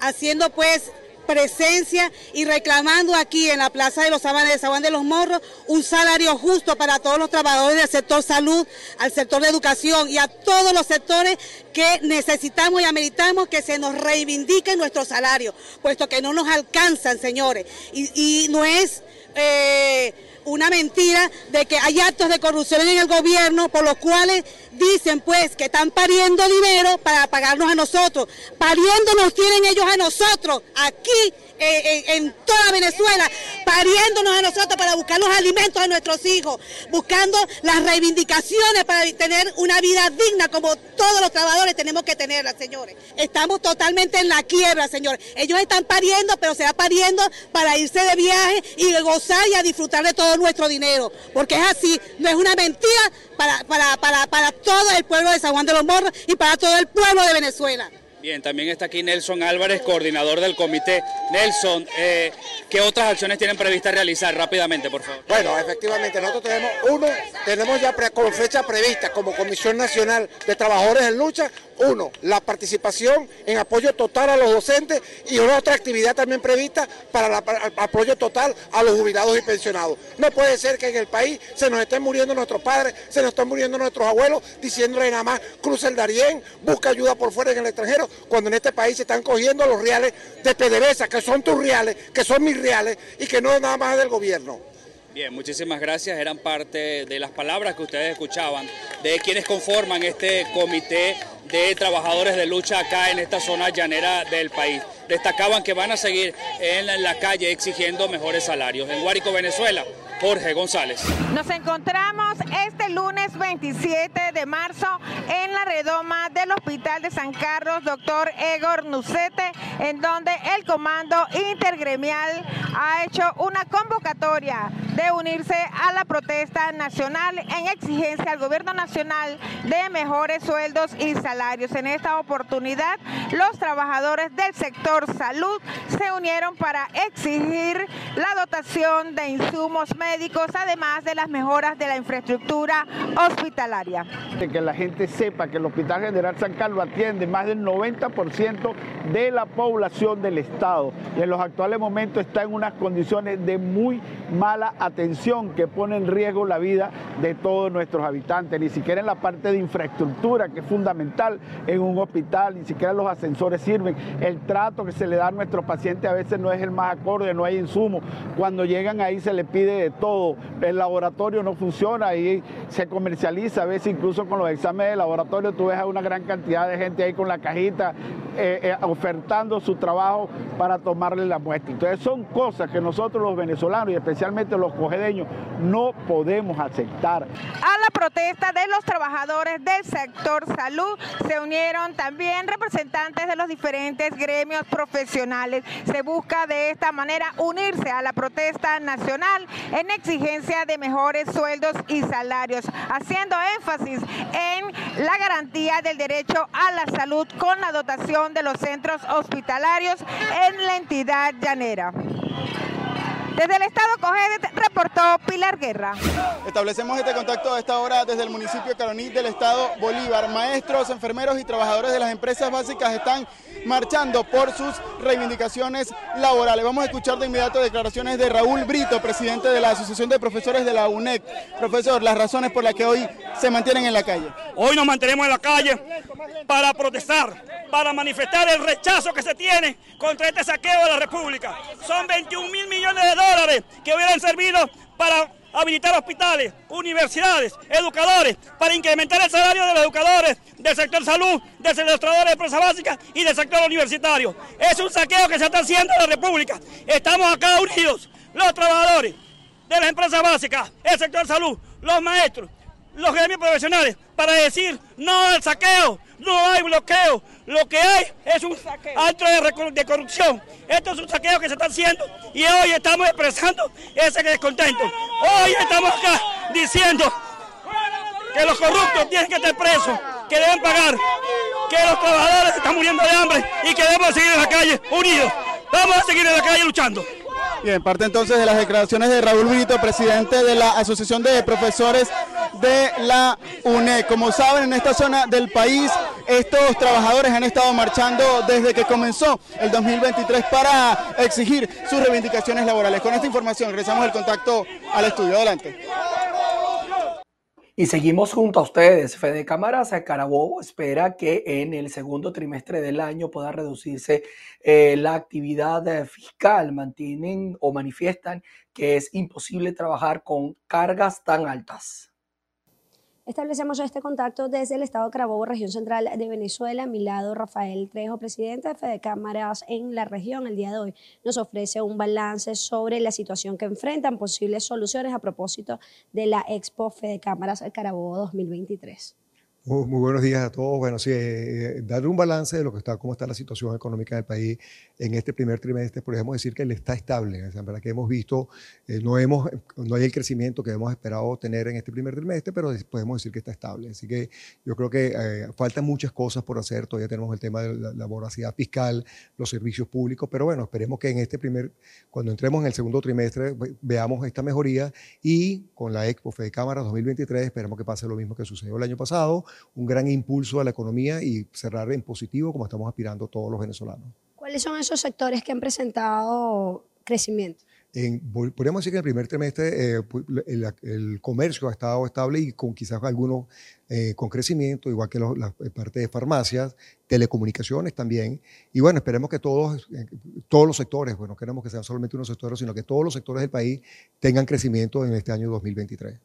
haciendo 0.00 0.50
pues 0.50 0.90
presencia 1.26 2.10
y 2.32 2.44
reclamando 2.44 3.14
aquí 3.14 3.50
en 3.50 3.58
la 3.58 3.70
Plaza 3.70 4.02
de 4.02 4.10
los 4.10 4.22
Sabanes 4.22 4.52
de 4.52 4.58
Sabán 4.58 4.82
de 4.82 4.90
los 4.90 5.04
Morros 5.04 5.40
un 5.66 5.82
salario 5.82 6.36
justo 6.36 6.76
para 6.76 6.98
todos 6.98 7.18
los 7.18 7.30
trabajadores 7.30 7.78
del 7.78 7.88
sector 7.88 8.22
salud, 8.22 8.66
al 8.98 9.12
sector 9.12 9.42
de 9.42 9.48
educación 9.48 10.08
y 10.08 10.18
a 10.18 10.28
todos 10.28 10.72
los 10.72 10.86
sectores 10.86 11.38
que 11.72 12.00
necesitamos 12.02 12.82
y 12.82 12.84
ameritamos 12.84 13.48
que 13.48 13.62
se 13.62 13.78
nos 13.78 13.94
reivindique 13.98 14.76
nuestro 14.76 15.04
salario, 15.04 15.54
puesto 15.80 16.08
que 16.08 16.22
no 16.22 16.32
nos 16.32 16.48
alcanzan, 16.48 17.18
señores. 17.18 17.66
Y, 17.92 18.46
no 18.50 18.64
es... 18.64 19.02
Eh, 19.34 20.12
una 20.44 20.70
mentira 20.70 21.30
de 21.50 21.66
que 21.66 21.78
hay 21.78 22.00
actos 22.00 22.28
de 22.28 22.40
corrupción 22.40 22.80
en 22.82 22.98
el 22.98 23.06
gobierno 23.06 23.68
por 23.68 23.84
los 23.84 23.96
cuales 23.98 24.44
dicen 24.72 25.20
pues 25.20 25.56
que 25.56 25.64
están 25.64 25.90
pariendo 25.90 26.46
dinero 26.48 26.98
para 26.98 27.26
pagarnos 27.26 27.70
a 27.70 27.74
nosotros. 27.74 28.28
Pariendo 28.58 29.14
nos 29.18 29.34
tienen 29.34 29.64
ellos 29.64 29.84
a 29.90 29.96
nosotros 29.96 30.62
aquí 30.74 31.34
en, 31.58 32.34
toda 32.44 32.72
Venezuela, 32.72 33.30
pariéndonos 33.64 34.38
a 34.38 34.42
nosotros 34.42 34.76
para 34.76 34.94
buscar 34.94 35.18
los 35.20 35.28
alimentos 35.28 35.80
a 35.80 35.86
nuestros 35.86 36.24
hijos, 36.26 36.60
buscando 36.90 37.38
las 37.62 37.82
reivindicaciones 37.84 38.84
para 38.84 39.10
tener 39.12 39.52
una 39.56 39.80
vida 39.80 40.10
digna 40.10 40.48
como 40.48 40.74
todos 40.76 41.20
los 41.20 41.30
trabajadores 41.30 41.76
tenemos 41.76 42.02
que 42.02 42.16
tenerla, 42.16 42.54
señores. 42.58 42.96
Estamos 43.16 43.62
totalmente 43.62 44.18
en 44.18 44.28
la 44.28 44.42
quiebra, 44.42 44.88
señores. 44.88 45.24
Ellos 45.36 45.60
están 45.60 45.84
pariendo, 45.84 46.36
pero 46.38 46.54
se 46.54 46.64
va 46.64 46.72
pariendo 46.72 47.22
para 47.52 47.76
irse 47.78 48.00
de 48.00 48.16
viaje 48.16 48.62
y 48.76 48.92
gozar 49.00 49.46
y 49.48 49.54
a 49.54 49.62
disfrutar 49.62 50.04
de 50.04 50.14
todo 50.14 50.36
nuestro 50.36 50.68
dinero, 50.68 51.12
porque 51.32 51.54
es 51.54 51.62
así, 51.62 52.00
no 52.18 52.28
es 52.28 52.34
una 52.34 52.54
mentira 52.54 53.12
para, 53.36 53.64
para, 53.64 53.96
para, 53.96 54.26
para 54.26 54.52
todo 54.62 54.90
el 54.96 55.04
pueblo 55.04 55.30
de 55.30 55.38
San 55.38 55.52
Juan 55.52 55.66
de 55.66 55.72
los 55.72 55.84
Morros 55.84 56.12
y 56.26 56.36
para 56.36 56.56
todo 56.56 56.76
el 56.78 56.86
pueblo 56.86 57.22
de 57.22 57.32
Venezuela. 57.34 57.90
Bien, 58.22 58.40
también 58.40 58.68
está 58.68 58.84
aquí 58.84 59.02
Nelson 59.02 59.42
Álvarez, 59.42 59.82
coordinador 59.82 60.38
del 60.38 60.54
comité. 60.54 61.02
Nelson, 61.32 61.84
eh, 61.98 62.30
¿Qué 62.72 62.80
otras 62.80 63.10
acciones 63.10 63.36
tienen 63.36 63.54
previstas 63.54 63.92
realizar 63.92 64.34
rápidamente, 64.34 64.88
por 64.88 65.02
favor? 65.02 65.22
Bueno, 65.28 65.58
efectivamente, 65.58 66.18
nosotros 66.22 66.44
tenemos 66.44 66.70
uno, 66.88 67.06
tenemos 67.44 67.78
ya 67.82 67.94
con 68.14 68.32
fecha 68.32 68.62
prevista 68.62 69.12
como 69.12 69.36
Comisión 69.36 69.76
Nacional 69.76 70.26
de 70.46 70.56
Trabajadores 70.56 71.02
en 71.02 71.18
Lucha, 71.18 71.50
uno, 71.80 72.10
la 72.22 72.40
participación 72.40 73.28
en 73.44 73.58
apoyo 73.58 73.92
total 73.92 74.30
a 74.30 74.38
los 74.38 74.50
docentes 74.50 75.02
y 75.28 75.38
una 75.38 75.58
otra 75.58 75.74
actividad 75.74 76.14
también 76.14 76.40
prevista 76.40 76.88
para 77.10 77.38
el 77.38 77.72
apoyo 77.76 78.16
total 78.16 78.54
a 78.72 78.82
los 78.82 78.98
jubilados 78.98 79.36
y 79.36 79.42
pensionados. 79.42 79.98
No 80.16 80.30
puede 80.30 80.56
ser 80.56 80.78
que 80.78 80.88
en 80.88 80.96
el 80.96 81.08
país 81.08 81.40
se 81.54 81.68
nos 81.68 81.78
estén 81.78 82.00
muriendo 82.02 82.34
nuestros 82.34 82.62
padres, 82.62 82.94
se 83.10 83.20
nos 83.20 83.30
estén 83.30 83.48
muriendo 83.48 83.76
nuestros 83.76 84.08
abuelos, 84.08 84.42
diciéndole 84.62 85.10
nada 85.10 85.24
más 85.24 85.40
cruza 85.60 85.88
el 85.88 85.96
Darién, 85.96 86.42
busca 86.62 86.88
ayuda 86.88 87.14
por 87.16 87.32
fuera 87.32 87.52
en 87.52 87.58
el 87.58 87.66
extranjero, 87.66 88.08
cuando 88.28 88.48
en 88.48 88.54
este 88.54 88.72
país 88.72 88.96
se 88.96 89.02
están 89.02 89.22
cogiendo 89.22 89.66
los 89.66 89.82
reales 89.82 90.12
de 90.42 90.54
PDVSA, 90.54 91.08
que 91.08 91.20
son 91.20 91.42
tus 91.42 91.58
reales, 91.58 91.96
que 92.12 92.24
son 92.24 92.42
mis 92.42 92.60
reales 92.60 92.98
y 93.18 93.26
que 93.26 93.40
no 93.40 93.52
es 93.52 93.60
nada 93.60 93.76
más 93.76 93.96
del 93.96 94.08
gobierno. 94.08 94.72
Bien, 95.14 95.34
muchísimas 95.34 95.78
gracias. 95.78 96.18
Eran 96.18 96.38
parte 96.38 97.04
de 97.04 97.20
las 97.20 97.30
palabras 97.30 97.74
que 97.74 97.82
ustedes 97.82 98.12
escuchaban 98.12 98.66
de 99.02 99.18
quienes 99.18 99.44
conforman 99.44 100.02
este 100.02 100.46
comité 100.54 101.16
de 101.50 101.74
trabajadores 101.74 102.34
de 102.34 102.46
lucha 102.46 102.78
acá 102.78 103.10
en 103.10 103.18
esta 103.18 103.38
zona 103.38 103.68
llanera 103.68 104.24
del 104.24 104.48
país. 104.48 104.80
Destacaban 105.08 105.62
que 105.62 105.74
van 105.74 105.92
a 105.92 105.98
seguir 105.98 106.34
en 106.60 107.02
la 107.02 107.18
calle 107.18 107.50
exigiendo 107.50 108.08
mejores 108.08 108.44
salarios. 108.44 108.88
En 108.88 109.02
Guárico, 109.02 109.32
Venezuela, 109.32 109.84
Jorge 110.22 110.54
González. 110.54 111.04
Nos 111.34 111.50
encontramos 111.50 112.38
este 112.68 112.90
lunes 112.90 113.36
27 113.36 114.30
de 114.32 114.46
marzo 114.46 114.86
en 115.28 115.52
la 115.52 115.64
redoma 115.64 116.28
del 116.28 116.52
Hospital 116.52 117.02
de 117.02 117.10
San 117.10 117.32
Carlos, 117.32 117.82
doctor 117.82 118.30
Egor 118.54 118.84
Nucete, 118.84 119.50
en 119.80 120.00
donde 120.00 120.30
el 120.56 120.64
Comando 120.64 121.16
Intergremial 121.50 122.46
ha 122.78 123.02
hecho 123.04 123.32
una 123.38 123.64
convocatoria 123.64 124.70
de 124.94 125.10
unirse 125.10 125.56
a 125.56 125.92
la 125.92 126.04
protesta 126.04 126.70
nacional 126.70 127.40
en 127.40 127.66
exigencia 127.66 128.30
al 128.30 128.38
gobierno 128.38 128.74
nacional 128.74 129.38
de 129.64 129.90
mejores 129.90 130.44
sueldos 130.44 130.92
y 131.00 131.14
salarios. 131.14 131.74
En 131.74 131.88
esta 131.88 132.20
oportunidad, 132.20 133.00
los 133.32 133.58
trabajadores 133.58 134.34
del 134.36 134.54
sector 134.54 135.12
salud 135.16 135.60
se 135.88 136.12
unieron 136.12 136.54
para 136.54 136.88
exigir 137.06 137.88
la 138.14 138.34
dotación 138.40 139.16
de 139.16 139.28
insumos 139.30 139.96
médicos 139.96 140.11
además 140.54 141.04
de 141.04 141.14
las 141.14 141.28
mejoras 141.28 141.78
de 141.78 141.86
la 141.86 141.96
infraestructura 141.96 142.86
hospitalaria. 143.28 144.04
Que 144.38 144.60
la 144.60 144.74
gente 144.74 145.06
sepa 145.06 145.48
que 145.48 145.56
el 145.56 145.66
Hospital 145.66 146.02
General 146.02 146.36
San 146.36 146.52
Carlos 146.54 146.84
atiende 146.84 147.26
más 147.26 147.46
del 147.46 147.60
90% 147.60 148.74
de 149.12 149.30
la 149.30 149.46
población 149.46 150.20
del 150.20 150.38
Estado. 150.38 150.92
Y 151.16 151.22
en 151.22 151.30
los 151.30 151.40
actuales 151.40 151.78
momentos 151.78 152.26
está 152.26 152.42
en 152.42 152.52
unas 152.52 152.74
condiciones 152.74 153.44
de 153.44 153.58
muy 153.58 154.00
mala 154.32 154.74
atención 154.78 155.50
que 155.50 155.66
pone 155.66 155.96
en 155.96 156.06
riesgo 156.06 156.44
la 156.44 156.58
vida 156.58 156.90
de 157.20 157.34
todos 157.34 157.72
nuestros 157.72 158.04
habitantes, 158.04 158.60
ni 158.60 158.68
siquiera 158.68 159.00
en 159.00 159.06
la 159.06 159.16
parte 159.16 159.52
de 159.52 159.58
infraestructura 159.58 160.48
que 160.48 160.60
es 160.60 160.66
fundamental 160.66 161.38
en 161.66 161.80
un 161.80 161.98
hospital, 161.98 162.58
ni 162.58 162.64
siquiera 162.64 162.92
los 162.92 163.06
ascensores 163.06 163.60
sirven, 163.60 163.96
el 164.20 164.40
trato 164.40 164.84
que 164.84 164.92
se 164.92 165.06
le 165.06 165.16
da 165.16 165.28
a 165.28 165.30
nuestros 165.30 165.64
pacientes 165.64 166.10
a 166.10 166.14
veces 166.14 166.38
no 166.38 166.52
es 166.52 166.60
el 166.60 166.70
más 166.70 166.92
acorde, 166.98 167.32
no 167.34 167.44
hay 167.44 167.56
insumos, 167.56 168.02
cuando 168.36 168.64
llegan 168.64 169.00
ahí 169.00 169.20
se 169.20 169.32
les 169.32 169.46
pide 169.46 169.90
todo. 170.02 170.36
El 170.60 170.78
laboratorio 170.78 171.44
no 171.44 171.54
funciona 171.54 172.16
y 172.16 172.42
se 172.68 172.88
comercializa, 172.88 173.62
a 173.62 173.66
veces 173.66 173.92
incluso 173.92 174.26
con 174.26 174.40
los 174.40 174.50
exámenes 174.50 174.94
de 174.94 174.96
laboratorio 174.96 175.52
tú 175.52 175.66
ves 175.66 175.78
a 175.78 175.86
una 175.86 176.02
gran 176.02 176.24
cantidad 176.24 176.68
de 176.68 176.76
gente 176.76 177.04
ahí 177.04 177.14
con 177.14 177.28
la 177.28 177.38
cajita 177.38 177.94
eh, 178.36 178.60
eh, 178.62 178.76
ofertando 178.80 179.60
su 179.60 179.76
trabajo 179.76 180.28
para 180.58 180.78
tomarle 180.78 181.24
la 181.26 181.38
muestra. 181.38 181.70
Entonces 181.70 182.00
son 182.00 182.24
cosas 182.24 182.68
que 182.70 182.80
nosotros 182.80 183.22
los 183.22 183.36
venezolanos 183.36 183.90
y 183.90 183.94
especialmente 183.94 184.56
los 184.56 184.72
cogedeños 184.72 185.28
no 185.60 185.92
podemos 186.08 186.58
aceptar. 186.58 187.22
A 187.22 187.78
la 187.78 187.90
protesta 187.92 188.50
de 188.52 188.66
los 188.68 188.82
trabajadores 188.84 189.62
del 189.64 189.84
sector 189.84 190.46
salud 190.56 190.98
se 191.28 191.38
unieron 191.38 191.94
también 191.94 192.48
representantes 192.48 193.28
de 193.28 193.36
los 193.36 193.46
diferentes 193.46 194.10
gremios 194.16 194.64
profesionales. 194.68 195.62
Se 195.84 196.02
busca 196.02 196.48
de 196.48 196.70
esta 196.70 196.90
manera 196.90 197.34
unirse 197.38 197.90
a 197.90 198.02
la 198.02 198.12
protesta 198.12 198.80
nacional 198.80 199.46
en 199.78 199.91
exigencia 199.94 200.64
de 200.64 200.78
mejores 200.78 201.28
sueldos 201.32 201.74
y 201.88 202.02
salarios, 202.02 202.64
haciendo 202.90 203.36
énfasis 203.56 204.00
en 204.32 205.04
la 205.04 205.18
garantía 205.18 205.80
del 205.82 205.98
derecho 205.98 206.48
a 206.52 206.72
la 206.72 206.86
salud 206.96 207.26
con 207.38 207.60
la 207.60 207.72
dotación 207.72 208.34
de 208.34 208.42
los 208.42 208.58
centros 208.58 209.02
hospitalarios 209.04 209.96
en 210.46 210.66
la 210.66 210.76
entidad 210.76 211.34
llanera. 211.40 211.92
Desde 213.36 213.56
el 213.56 213.62
Estado 213.62 213.96
Cogede 213.98 214.50
reportó 214.54 215.18
Pilar 215.26 215.58
Guerra. 215.58 215.94
Establecemos 216.46 216.98
este 216.98 217.14
contacto 217.14 217.54
a 217.54 217.58
esta 217.58 217.78
hora 217.78 218.04
desde 218.04 218.24
el 218.24 218.30
municipio 218.30 218.76
Caroní 218.76 219.08
del 219.08 219.26
Estado 219.26 219.70
Bolívar. 219.80 220.28
Maestros, 220.28 220.90
enfermeros 220.90 221.40
y 221.40 221.44
trabajadores 221.44 221.92
de 221.92 221.98
las 221.98 222.12
empresas 222.12 222.50
básicas 222.50 222.92
están 222.92 223.26
marchando 223.64 224.24
por 224.24 224.52
sus 224.52 224.74
reivindicaciones 225.00 225.92
laborales. 226.16 226.64
Vamos 226.64 226.82
a 226.82 226.86
escuchar 226.86 227.18
de 227.18 227.26
inmediato 227.26 227.60
declaraciones 227.60 228.18
de 228.18 228.28
Raúl 228.28 228.64
Brito, 228.64 229.00
presidente 229.00 229.48
de 229.48 229.60
la 229.60 229.70
Asociación 229.70 230.08
de 230.08 230.18
Profesores 230.18 230.64
de 230.64 230.72
la 230.72 230.88
UNED. 230.88 231.22
Profesor, 231.58 232.02
las 232.02 232.16
razones 232.16 232.50
por 232.50 232.64
las 232.64 232.74
que 232.74 232.84
hoy 232.84 233.06
se 233.38 233.50
mantienen 233.50 233.86
en 233.86 233.92
la 233.92 234.02
calle. 234.02 234.28
Hoy 234.56 234.76
nos 234.76 234.86
mantenemos 234.86 235.24
en 235.26 235.30
la 235.30 235.38
calle 235.38 235.80
para 236.46 236.72
protestar, 236.74 237.68
para 237.70 237.92
manifestar 237.92 238.48
el 238.48 238.64
rechazo 238.64 239.12
que 239.12 239.22
se 239.22 239.34
tiene 239.34 239.76
contra 239.98 240.28
este 240.28 240.44
saqueo 240.44 240.84
de 240.84 240.90
la 240.90 240.98
República. 240.98 241.56
Son 241.86 242.06
21 242.06 242.48
mil 242.48 242.68
millones 242.68 243.04
de 243.04 243.14
dólares 243.14 243.62
que 243.84 243.94
hubieran 243.94 244.20
servido 244.20 244.68
para 244.96 245.30
habilitar 245.52 245.96
hospitales, 245.96 246.52
universidades, 246.68 247.54
educadores, 247.68 248.36
para 248.58 248.74
incrementar 248.74 249.20
el 249.22 249.30
salario 249.30 249.64
de 249.66 249.74
los 249.74 249.82
educadores, 249.82 250.38
del 250.56 250.76
sector 250.76 251.04
salud, 251.04 251.40
del 251.58 251.74
sector 251.74 252.24
de 252.24 252.32
empresas 252.32 252.60
básicas 252.60 252.98
y 253.14 253.24
del 253.24 253.34
sector 253.34 253.62
universitario. 253.66 254.34
Es 254.58 254.78
un 254.78 254.90
saqueo 254.90 255.28
que 255.28 255.38
se 255.38 255.44
está 255.44 255.58
haciendo 255.58 255.92
en 255.92 255.98
la 255.98 256.06
República. 256.06 256.60
Estamos 256.86 257.32
acá 257.32 257.60
unidos, 257.60 258.08
los 258.34 258.54
trabajadores 258.54 259.14
de 259.68 259.80
las 259.80 259.88
empresas 259.88 260.22
básicas, 260.22 260.72
el 260.84 260.98
sector 260.98 261.26
salud, 261.26 261.58
los 261.80 262.02
maestros, 262.02 262.50
los 262.94 263.14
gremios 263.14 263.40
profesionales, 263.40 263.96
para 264.16 264.32
decir 264.32 264.78
no 264.96 265.28
al 265.28 265.42
saqueo, 265.42 265.98
no 266.18 266.50
hay 266.50 266.62
bloqueo, 266.62 267.22
lo 267.52 267.68
que 267.68 267.78
hay 267.78 268.06
es 268.24 268.42
un 268.42 268.56
acto 268.96 269.24
de, 269.72 269.84
corrupción. 269.84 270.42
Esto 270.66 270.92
es 270.92 270.98
un 270.98 271.08
saqueo 271.08 271.38
que 271.38 271.48
se 271.48 271.52
está 271.52 271.66
haciendo 271.66 272.04
y 272.32 272.44
hoy 272.44 272.72
estamos 272.72 273.06
expresando 273.08 273.70
ese 273.94 274.22
descontento. 274.22 274.82
Hoy 274.84 275.54
estamos 275.60 275.92
acá 275.92 276.20
diciendo 276.54 277.12
que 278.34 278.44
los 278.46 278.58
corruptos 278.58 279.08
tienen 279.10 279.28
que 279.28 279.34
estar 279.34 279.56
presos, 279.56 279.98
que 280.28 280.38
deben 280.38 280.62
pagar, 280.62 280.96
que 281.68 281.76
los 281.84 282.00
trabajadores 282.00 282.56
están 282.56 282.74
muriendo 282.74 283.02
de 283.02 283.10
hambre 283.10 283.44
y 283.64 283.74
que 283.74 283.82
debemos 283.82 284.14
seguir 284.14 284.32
en 284.32 284.40
la 284.40 284.48
calle 284.48 284.80
unidos. 284.90 285.32
Vamos 285.70 285.96
a 285.96 286.02
seguir 286.02 286.26
en 286.26 286.32
la 286.32 286.42
calle 286.42 286.64
luchando. 286.64 287.04
Bien, 287.62 287.82
parte 287.82 288.04
entonces 288.04 288.38
de 288.38 288.46
las 288.46 288.56
declaraciones 288.56 289.08
de 289.08 289.20
Raúl 289.20 289.46
Brito, 289.46 289.80
presidente 289.80 290.42
de 290.42 290.54
la 290.54 290.72
Asociación 290.72 291.22
de 291.22 291.42
Profesores 291.44 292.08
de 292.60 292.90
la 293.00 293.38
UNED. 293.62 294.06
Como 294.06 294.32
saben, 294.32 294.64
en 294.64 294.72
esta 294.72 294.94
zona 294.94 295.26
del 295.26 295.50
país, 295.50 295.90
estos 296.38 296.78
trabajadores 296.78 297.30
han 297.30 297.44
estado 297.44 297.72
marchando 297.72 298.24
desde 298.46 298.72
que 298.72 298.84
comenzó 298.84 299.38
el 299.60 299.70
2023 299.70 300.44
para 300.50 301.14
exigir 301.18 301.68
sus 301.88 302.02
reivindicaciones 302.02 302.64
laborales. 302.66 303.00
Con 303.00 303.14
esta 303.14 303.26
información, 303.26 303.70
regresamos 303.70 304.06
el 304.06 304.12
contacto 304.12 304.64
al 304.92 305.04
estudio. 305.04 305.36
Adelante. 305.36 305.78
Y 307.74 307.86
seguimos 307.86 308.34
junto 308.34 308.60
a 308.60 308.64
ustedes. 308.64 309.16
Fede 309.16 309.46
Cámaras 309.46 309.92
Carabobo 310.04 310.60
espera 310.60 311.16
que 311.16 311.42
en 311.46 311.72
el 311.72 311.90
segundo 311.90 312.32
trimestre 312.32 312.82
del 312.82 313.00
año 313.00 313.30
pueda 313.30 313.50
reducirse 313.50 314.24
eh, 314.60 314.94
la 314.98 315.14
actividad 315.14 315.86
eh, 315.88 316.04
fiscal. 316.04 316.72
Mantienen 316.72 317.56
o 317.60 317.72
manifiestan 317.72 318.42
que 318.74 318.96
es 318.96 319.08
imposible 319.14 319.72
trabajar 319.72 320.22
con 320.22 320.56
cargas 320.66 321.24
tan 321.24 321.48
altas. 321.48 322.11
Establecemos 323.24 323.78
este 323.78 324.00
contacto 324.00 324.48
desde 324.48 324.74
el 324.74 324.82
Estado 324.82 325.08
Carabobo, 325.12 325.44
región 325.44 325.70
central 325.70 326.08
de 326.18 326.28
Venezuela. 326.28 326.82
A 326.82 326.86
mi 326.88 326.98
lado, 326.98 327.36
Rafael 327.36 327.88
Trejo, 327.88 328.18
presidente 328.18 328.68
de 328.68 328.74
Fede 328.74 329.00
Cámaras 329.00 329.64
en 329.68 329.94
la 329.94 330.04
región. 330.04 330.48
El 330.48 330.56
día 330.56 330.72
de 330.72 330.78
hoy 330.78 330.94
nos 331.24 331.36
ofrece 331.36 331.80
un 331.80 331.96
balance 331.96 332.56
sobre 332.56 332.98
la 332.98 333.12
situación 333.12 333.56
que 333.58 333.66
enfrentan, 333.66 334.18
posibles 334.18 334.64
soluciones 334.64 335.14
a 335.14 335.20
propósito 335.20 335.78
de 336.12 336.26
la 336.26 336.44
Expo 336.48 336.90
Fede 336.90 337.20
Cámaras 337.20 337.62
Carabobo 337.72 338.16
2023. 338.16 339.14
Muy, 339.64 339.86
buenos 339.86 340.22
días 340.22 340.42
a 340.42 340.50
todos. 340.50 340.76
Bueno, 340.76 340.98
sí, 340.98 341.10
eh, 341.10 341.76
eh, 341.76 341.82
dar 341.82 342.04
un 342.08 342.16
balance 342.16 342.56
de 342.56 342.64
lo 342.64 342.72
que 342.72 342.78
está, 342.78 342.96
cómo 342.96 343.12
está 343.12 343.28
la 343.28 343.34
situación 343.34 343.76
económica 343.76 344.16
del 344.16 344.24
país 344.24 344.58
en 344.98 345.14
este 345.14 345.32
primer 345.32 345.60
trimestre, 345.60 346.02
podemos 346.02 346.34
decir 346.34 346.52
que 346.52 346.64
está 346.64 346.94
estable. 346.94 347.52
Sea, 347.52 347.62
verdad 347.62 347.80
que 347.80 347.90
hemos 347.90 348.08
visto, 348.08 348.48
eh, 348.88 348.98
no, 349.00 349.16
hemos, 349.20 349.48
no 349.76 349.94
hay 349.94 350.02
el 350.02 350.10
crecimiento 350.10 350.64
que 350.64 350.72
hemos 350.72 350.90
esperado 350.90 351.36
tener 351.36 351.68
en 351.68 351.76
este 351.76 351.92
primer 351.92 352.12
trimestre, 352.12 352.52
pero 352.52 352.74
podemos 352.90 353.18
decir 353.18 353.30
que 353.30 353.38
está 353.38 353.52
estable. 353.52 353.90
Así 353.90 354.08
que 354.08 354.30
yo 354.64 354.74
creo 354.74 354.90
que 354.90 355.46
faltan 355.56 355.84
muchas 355.84 356.10
cosas 356.10 356.42
por 356.42 356.58
hacer. 356.58 356.88
Todavía 356.88 357.06
tenemos 357.06 357.32
el 357.32 357.38
tema 357.38 357.62
de 357.62 357.72
la, 357.72 357.92
la 357.92 358.06
voracidad 358.06 358.52
fiscal, 358.56 359.04
los 359.38 359.48
servicios 359.48 359.86
públicos, 359.86 360.28
pero 360.28 360.44
bueno, 360.44 360.64
esperemos 360.64 360.98
que 360.98 361.10
en 361.10 361.18
este 361.18 361.38
primer, 361.38 361.70
cuando 362.10 362.32
entremos 362.32 362.62
en 362.62 362.66
el 362.66 362.72
segundo 362.72 363.00
trimestre, 363.00 363.54
veamos 363.80 364.26
esta 364.26 364.42
mejoría 364.42 364.92
y 365.22 365.68
con 365.72 365.92
la 365.92 366.08
Expo 366.08 366.32
Fede 366.32 366.50
Cámara 366.50 366.80
2023 366.80 367.44
esperemos 367.44 367.78
que 367.78 367.84
pase 367.84 368.08
lo 368.08 368.16
mismo 368.16 368.34
que 368.34 368.44
sucedió 368.44 368.76
el 368.76 368.82
año 368.82 368.96
pasado 368.96 369.44
un 369.74 369.86
gran 369.86 370.08
impulso 370.08 370.60
a 370.60 370.64
la 370.64 370.70
economía 370.70 371.22
y 371.22 371.46
cerrar 371.52 371.90
en 371.92 372.02
positivo 372.02 372.52
como 372.52 372.64
estamos 372.64 372.88
aspirando 372.88 373.28
todos 373.28 373.50
los 373.50 373.60
venezolanos. 373.60 374.06
¿Cuáles 374.36 374.62
son 374.62 374.78
esos 374.78 375.00
sectores 375.00 375.42
que 375.42 375.52
han 375.52 375.60
presentado 375.60 376.84
crecimiento? 377.04 377.64
podríamos 378.32 378.80
decir 378.80 378.92
que 378.92 378.96
en 378.96 379.00
el 379.00 379.02
primer 379.02 379.28
trimestre 379.28 379.96
eh, 379.96 380.02
el, 380.82 381.20
comercio 381.20 381.68
ha 381.68 381.72
estado 381.72 382.06
estable 382.06 382.40
y 382.40 382.52
con 382.52 382.72
quizás 382.72 383.02
algunos 383.02 383.46
eh, 383.88 384.14
con 384.16 384.30
crecimiento, 384.30 384.88
igual 384.88 385.10
que 385.10 385.18
la 385.18 385.52
parte 385.74 386.00
de 386.00 386.08
farmacias, 386.08 386.74
telecomunicaciones 387.06 387.94
también. 387.94 388.40
Y 388.72 388.80
bueno, 388.80 388.98
esperemos 388.98 389.28
que 389.28 389.38
todos, 389.38 389.88
eh, 389.94 390.06
todos 390.48 390.66
los 390.66 390.76
sectores, 390.76 391.16
bueno, 391.18 391.36
queremos 391.36 391.62
que 391.62 391.68
sean 391.68 391.84
solamente 391.84 392.16
unos 392.16 392.28
sectores, 392.28 392.58
sino 392.58 392.72
que 392.72 392.82
todos 392.82 393.04
los 393.04 393.12
sectores 393.12 393.42
del 393.42 393.50
país 393.50 393.80
tengan 394.18 394.46
crecimiento 394.46 395.04
en 395.04 395.12
este 395.12 395.32
año 395.32 395.50
2023. 395.50 396.18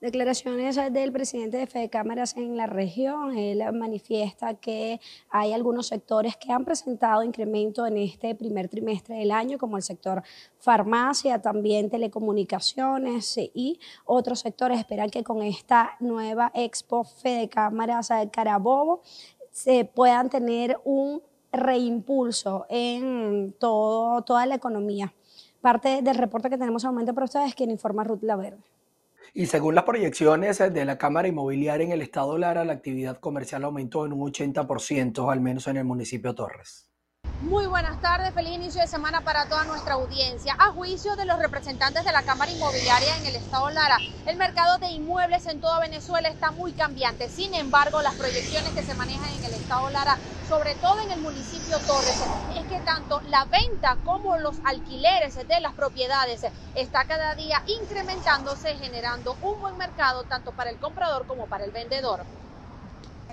Declaraciones 0.00 0.76
del 0.92 1.10
presidente 1.10 1.56
de 1.56 1.66
Fede 1.66 1.90
Cámaras 1.90 2.36
en 2.36 2.56
la 2.56 2.68
región. 2.68 3.36
Él 3.36 3.60
manifiesta 3.72 4.54
que 4.54 5.00
hay 5.28 5.52
algunos 5.52 5.88
sectores 5.88 6.36
que 6.36 6.52
han 6.52 6.64
presentado 6.64 7.24
incremento 7.24 7.84
en 7.84 7.96
este 7.96 8.36
primer 8.36 8.68
trimestre 8.68 9.16
del 9.16 9.32
año, 9.32 9.58
como 9.58 9.76
el 9.76 9.82
sector 9.82 10.22
farmacia, 10.60 11.42
también 11.42 11.90
telecomunicaciones 11.90 13.38
y 13.52 13.80
otros 14.04 14.38
sectores. 14.38 14.78
Esperan 14.78 15.10
que 15.10 15.24
con 15.24 15.42
esta 15.42 15.96
nueva 15.98 16.52
Expo 16.54 17.02
Fede 17.02 17.48
Cámaras 17.48 18.10
Carabobo 18.30 19.02
se 19.50 19.84
puedan 19.84 20.30
tener 20.30 20.78
un 20.84 21.22
reimpulso 21.50 22.66
en 22.68 23.52
todo, 23.58 24.22
toda 24.22 24.46
la 24.46 24.54
economía. 24.54 25.12
Parte 25.60 26.02
del 26.02 26.14
reporte 26.14 26.50
que 26.50 26.56
tenemos 26.56 26.84
al 26.84 26.92
momento 26.92 27.14
para 27.14 27.24
ustedes, 27.24 27.56
quien 27.56 27.72
informa 27.72 28.04
Ruth 28.04 28.22
Laverde. 28.22 28.62
Y 29.34 29.46
según 29.46 29.74
las 29.74 29.84
proyecciones 29.84 30.58
de 30.58 30.84
la 30.84 30.98
Cámara 30.98 31.28
Inmobiliaria 31.28 31.86
en 31.86 31.92
el 31.92 32.02
estado 32.02 32.38
Lara, 32.38 32.64
la 32.64 32.72
actividad 32.72 33.18
comercial 33.18 33.64
aumentó 33.64 34.06
en 34.06 34.12
un 34.12 34.32
80%, 34.32 35.30
al 35.30 35.40
menos 35.40 35.66
en 35.68 35.76
el 35.76 35.84
municipio 35.84 36.34
Torres. 36.34 36.87
Muy 37.40 37.68
buenas 37.68 38.00
tardes, 38.00 38.34
feliz 38.34 38.52
inicio 38.54 38.80
de 38.80 38.88
semana 38.88 39.22
para 39.22 39.46
toda 39.46 39.64
nuestra 39.64 39.94
audiencia. 39.94 40.56
A 40.58 40.72
juicio 40.72 41.14
de 41.14 41.24
los 41.24 41.38
representantes 41.38 42.04
de 42.04 42.10
la 42.10 42.24
Cámara 42.24 42.50
Inmobiliaria 42.50 43.16
en 43.16 43.26
el 43.26 43.36
estado 43.36 43.70
Lara, 43.70 43.96
el 44.24 44.36
mercado 44.36 44.76
de 44.78 44.88
inmuebles 44.88 45.46
en 45.46 45.60
toda 45.60 45.78
Venezuela 45.78 46.28
está 46.28 46.50
muy 46.50 46.74
cambiante. 46.74 47.28
Sin 47.28 47.54
embargo, 47.54 48.02
las 48.02 48.16
proyecciones 48.16 48.74
que 48.74 48.82
se 48.82 48.96
manejan 48.96 49.30
en 49.34 49.44
el 49.44 49.54
estado 49.54 49.88
Lara, 49.88 50.18
sobre 50.42 50.74
todo 50.74 51.00
en 51.04 51.12
el 51.12 51.20
municipio 51.20 51.80
Torres, 51.84 52.26
es 52.48 52.66
que 52.66 52.80
tanto 52.80 53.20
la 53.22 53.44
venta 53.44 54.00
como 54.02 54.36
los 54.36 54.58
alquileres 54.64 55.36
de 55.36 55.60
las 55.60 55.74
propiedades 55.74 56.44
está 56.74 57.04
cada 57.06 57.36
día 57.36 57.62
incrementándose, 57.66 58.76
generando 58.78 59.38
un 59.40 59.60
buen 59.60 59.76
mercado 59.76 60.24
tanto 60.24 60.54
para 60.54 60.70
el 60.70 60.80
comprador 60.80 61.24
como 61.24 61.46
para 61.46 61.64
el 61.64 61.70
vendedor. 61.70 62.26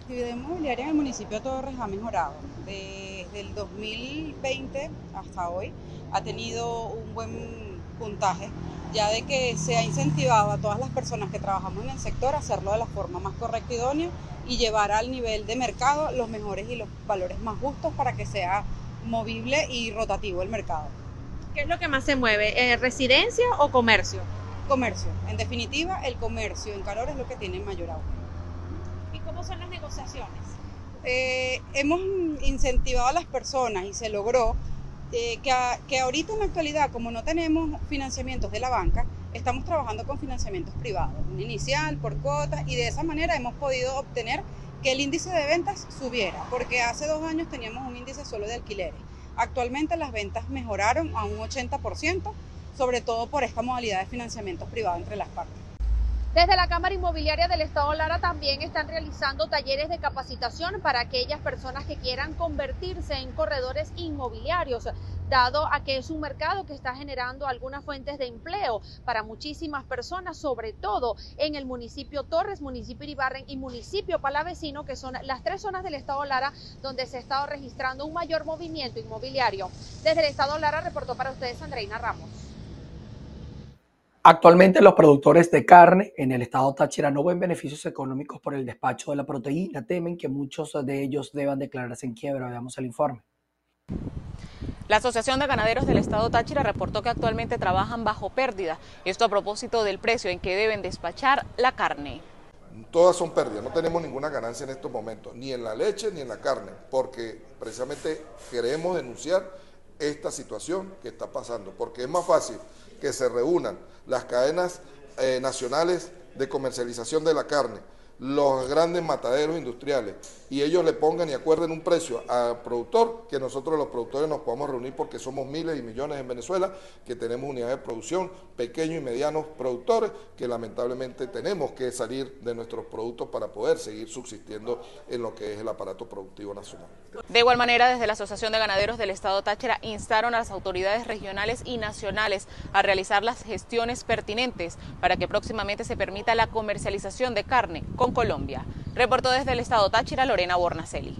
Actividad 0.06 0.36
inmobiliaria 0.36 0.84
en 0.84 0.90
el 0.90 0.96
municipio 0.96 1.42
Torres 1.42 1.74
ha 1.80 1.88
mejorado. 1.88 2.36
Desde 2.64 3.40
el 3.40 3.56
2020 3.56 4.92
hasta 5.16 5.50
hoy 5.50 5.72
ha 6.12 6.22
tenido 6.22 6.90
un 6.90 7.16
buen 7.16 7.82
puntaje, 7.98 8.52
ya 8.94 9.10
de 9.10 9.24
que 9.24 9.58
se 9.58 9.76
ha 9.76 9.84
incentivado 9.84 10.52
a 10.52 10.60
todas 10.60 10.78
las 10.78 10.90
personas 10.90 11.32
que 11.32 11.40
trabajamos 11.40 11.86
en 11.86 11.90
el 11.90 11.98
sector 11.98 12.36
a 12.36 12.38
hacerlo 12.38 12.74
de 12.74 12.78
la 12.78 12.86
forma 12.86 13.20
más 13.20 13.34
correcta 13.40 13.74
y 13.74 13.78
idónea 13.78 14.10
y 14.48 14.58
llevar 14.58 14.92
al 14.92 15.10
nivel 15.10 15.48
de 15.48 15.56
mercado 15.56 16.12
los 16.12 16.30
mejores 16.30 16.70
y 16.70 16.76
los 16.76 16.88
valores 17.08 17.40
más 17.40 17.58
justos 17.60 17.92
para 17.98 18.14
que 18.14 18.28
sea 18.28 18.64
movible 19.08 19.66
y 19.72 19.90
rotativo 19.90 20.44
el 20.44 20.50
mercado. 20.50 20.86
¿Qué 21.56 21.62
es 21.62 21.68
lo 21.68 21.80
que 21.80 21.88
más 21.88 22.04
se 22.04 22.16
mueve? 22.16 22.74
¿Eh, 22.74 22.78
¿Residencia 22.78 23.46
o 23.58 23.72
comercio? 23.72 24.20
Comercio. 24.68 25.10
En 25.30 25.38
definitiva, 25.38 26.00
el 26.06 26.14
comercio 26.18 26.76
en 26.76 26.84
calor 26.84 27.10
es 27.10 27.16
lo 27.16 27.28
que 27.28 27.38
tiene 27.38 27.60
mayor 27.60 27.90
auge 27.90 28.25
son 29.44 29.60
las 29.60 29.70
negociaciones? 29.70 30.42
Eh, 31.04 31.62
hemos 31.74 32.00
incentivado 32.42 33.08
a 33.08 33.14
las 33.14 33.26
personas 33.26 33.86
y 33.86 33.94
se 33.94 34.10
logró 34.10 34.56
eh, 35.12 35.38
que, 35.44 35.54
que 35.88 36.00
ahorita 36.00 36.34
en 36.34 36.40
la 36.40 36.46
actualidad, 36.46 36.92
como 36.92 37.12
no 37.12 37.24
tenemos 37.24 37.80
financiamientos 37.90 38.52
de 38.52 38.60
la 38.60 38.70
banca, 38.70 39.06
estamos 39.34 39.66
trabajando 39.66 40.06
con 40.06 40.18
financiamientos 40.18 40.74
privados, 40.76 41.14
un 41.32 41.40
inicial, 41.40 41.98
por 41.98 42.18
cuotas, 42.18 42.64
y 42.68 42.76
de 42.76 42.88
esa 42.88 43.04
manera 43.04 43.36
hemos 43.36 43.54
podido 43.56 43.98
obtener 43.98 44.42
que 44.82 44.94
el 44.94 45.00
índice 45.00 45.30
de 45.30 45.46
ventas 45.46 45.88
subiera, 46.00 46.44
porque 46.50 46.82
hace 46.82 47.06
dos 47.08 47.24
años 47.24 47.50
teníamos 47.50 47.88
un 47.88 47.98
índice 47.98 48.26
solo 48.26 48.48
de 48.48 48.56
alquileres. 48.56 49.00
Actualmente 49.36 49.98
las 49.98 50.12
ventas 50.12 50.48
mejoraron 50.50 51.16
a 51.16 51.26
un 51.26 51.38
80%, 51.38 52.32
sobre 52.78 53.02
todo 53.02 53.28
por 53.28 53.44
esta 53.44 53.62
modalidad 53.62 54.00
de 54.00 54.06
financiamientos 54.06 54.70
privados 54.70 55.02
entre 55.02 55.18
las 55.18 55.28
partes. 55.30 55.65
Desde 56.36 56.58
la 56.58 56.68
Cámara 56.68 56.94
Inmobiliaria 56.94 57.48
del 57.48 57.62
Estado 57.62 57.94
Lara 57.94 58.20
también 58.20 58.62
están 58.62 58.90
realizando 58.90 59.48
talleres 59.48 59.88
de 59.88 60.00
capacitación 60.00 60.82
para 60.84 61.00
aquellas 61.00 61.40
personas 61.40 61.86
que 61.86 61.98
quieran 61.98 62.34
convertirse 62.34 63.14
en 63.14 63.32
corredores 63.32 63.94
inmobiliarios, 63.96 64.90
dado 65.30 65.66
a 65.72 65.80
que 65.80 65.96
es 65.96 66.10
un 66.10 66.20
mercado 66.20 66.66
que 66.66 66.74
está 66.74 66.94
generando 66.94 67.48
algunas 67.48 67.86
fuentes 67.86 68.18
de 68.18 68.26
empleo 68.28 68.82
para 69.06 69.24
muchísimas 69.24 69.86
personas, 69.86 70.38
sobre 70.38 70.74
todo 70.74 71.16
en 71.38 71.56
el 71.56 71.66
municipio 71.66 72.24
Torres, 72.24 72.62
municipio 72.62 73.06
Iribarren 73.06 73.46
y 73.48 73.56
municipio 73.56 74.20
Palavecino, 74.20 74.84
que 74.84 74.98
son 74.98 75.14
las 75.24 75.42
tres 75.42 75.62
zonas 75.62 75.86
del 75.86 75.96
Estado 75.96 76.26
Lara 76.26 76.52
donde 76.82 77.06
se 77.06 77.16
ha 77.16 77.22
estado 77.22 77.46
registrando 77.46 78.06
un 78.06 78.14
mayor 78.14 78.44
movimiento 78.44 79.00
inmobiliario. 79.00 79.70
Desde 80.04 80.20
el 80.20 80.26
Estado 80.26 80.60
Lara 80.60 80.82
reportó 80.82 81.16
para 81.16 81.32
ustedes 81.32 81.62
Andreina 81.62 81.98
Ramos. 81.98 82.45
Actualmente 84.28 84.82
los 84.82 84.96
productores 84.96 85.52
de 85.52 85.68
carne 85.68 86.12
en 86.18 86.32
el 86.32 86.42
estado 86.42 86.74
Táchira 86.74 87.12
no 87.12 87.24
ven 87.24 87.40
beneficios 87.40 87.86
económicos 87.86 88.42
por 88.42 88.56
el 88.56 88.66
despacho 88.66 89.12
de 89.12 89.18
la 89.18 89.24
proteína. 89.24 89.86
Temen 89.86 90.18
que 90.18 90.28
muchos 90.28 90.76
de 90.84 91.04
ellos 91.04 91.30
deban 91.32 91.60
declararse 91.60 92.08
en 92.08 92.16
quiebra. 92.16 92.50
Veamos 92.50 92.76
el 92.80 92.88
informe. 92.88 93.22
La 94.88 94.98
Asociación 94.98 95.40
de 95.40 95.46
Ganaderos 95.46 95.86
del 95.86 96.00
Estado 96.00 96.28
Táchira 96.32 96.64
reportó 96.64 97.04
que 97.04 97.10
actualmente 97.10 97.60
trabajan 97.60 98.04
bajo 98.04 98.32
pérdida, 98.32 98.80
esto 99.06 99.26
a 99.26 99.30
propósito 99.30 99.84
del 99.84 100.00
precio 100.00 100.32
en 100.32 100.40
que 100.40 100.56
deben 100.56 100.82
despachar 100.82 101.46
la 101.58 101.74
carne. 101.74 102.20
Todas 102.90 103.16
son 103.16 103.30
pérdidas, 103.30 103.64
no 103.64 103.70
tenemos 103.70 104.02
ninguna 104.02 104.30
ganancia 104.30 104.64
en 104.64 104.72
estos 104.72 104.92
momentos, 104.92 105.36
ni 105.36 105.54
en 105.54 105.64
la 105.64 105.76
leche 105.76 106.10
ni 106.12 106.22
en 106.22 106.30
la 106.30 106.42
carne, 106.42 106.72
porque 106.90 107.40
precisamente 107.60 108.26
queremos 108.50 108.96
denunciar 108.96 109.44
esta 110.00 110.32
situación 110.32 110.96
que 111.02 111.10
está 111.10 111.32
pasando, 111.32 111.72
porque 111.78 112.04
es 112.04 112.10
más 112.10 112.26
fácil 112.26 112.58
que 113.00 113.14
se 113.14 113.30
reúnan 113.30 113.78
las 114.08 114.26
cadenas 114.26 114.82
eh, 115.18 115.40
nacionales 115.42 116.12
de 116.36 116.50
comercialización 116.50 117.24
de 117.24 117.34
la 117.34 117.48
carne, 117.48 117.80
los 118.20 118.70
grandes 118.70 119.04
mataderos 119.04 119.58
industriales 119.58 120.16
y 120.50 120.62
ellos 120.62 120.86
le 120.86 120.94
pongan 120.94 121.30
y 121.30 121.34
acuerden 121.34 121.72
un 121.72 121.82
precio 121.82 122.24
al 122.28 122.62
productor, 122.62 123.28
que 123.30 123.40
nosotros 123.40 123.78
los 123.78 123.88
productores 123.88 124.30
nos 124.30 124.42
podamos 124.42 124.70
reunir 124.70 124.94
porque 124.94 125.20
somos 125.20 125.46
miles 125.46 125.78
y 125.78 125.82
millones 125.82 126.20
en 126.20 126.28
Venezuela, 126.28 126.74
que 127.06 127.16
tenemos 127.16 127.50
unidades 127.50 127.78
de 127.78 127.84
producción, 127.84 128.32
pequeños 128.56 129.02
y 129.02 129.04
medianos 129.04 129.46
productores, 129.58 130.12
que 130.38 130.48
lamentablemente 130.48 131.28
tenemos 131.28 131.72
que 131.72 131.92
salir 131.92 132.40
de 132.42 132.54
nuestros 132.54 132.86
productos 132.86 133.30
para 133.30 133.48
poder 133.48 133.80
seguir 133.80 134.08
subsistiendo 134.08 134.82
en 135.10 135.22
lo 135.22 135.34
que 135.34 135.54
es 135.54 135.60
el 135.60 135.68
aparato 135.68 136.08
productivo 136.08 136.54
nacional. 136.54 136.88
De 137.30 137.40
igual 137.40 137.58
manera, 137.58 137.90
desde 137.90 138.08
la 138.08 138.14
Asociación 138.14 138.52
de 138.52 138.60
Ganaderos 138.60 138.98
del 138.98 139.10
Estado 139.10 139.42
Táchira 139.42 139.80
instaron 139.82 140.36
a 140.36 140.40
las 140.40 140.52
autoridades 140.52 141.08
regionales 141.08 141.62
y 141.66 141.78
nacionales 141.78 142.48
a 142.74 142.82
realizar 142.82 143.24
las 143.24 143.44
gestiones 143.44 144.04
pertinentes 144.04 144.78
para 145.00 145.18
que 145.18 145.28
próximamente 145.28 145.86
se 145.86 145.98
permita 145.98 146.36
la 146.36 146.48
comercialización 146.48 147.34
de 147.34 147.44
carne 147.44 147.84
Colombia. 148.14 148.66
Reportó 148.94 149.32
desde 149.32 149.52
el 149.52 149.60
Estado 149.60 149.90
Táchira 149.90 150.26
Lorena 150.26 150.56
Bornacelli. 150.56 151.18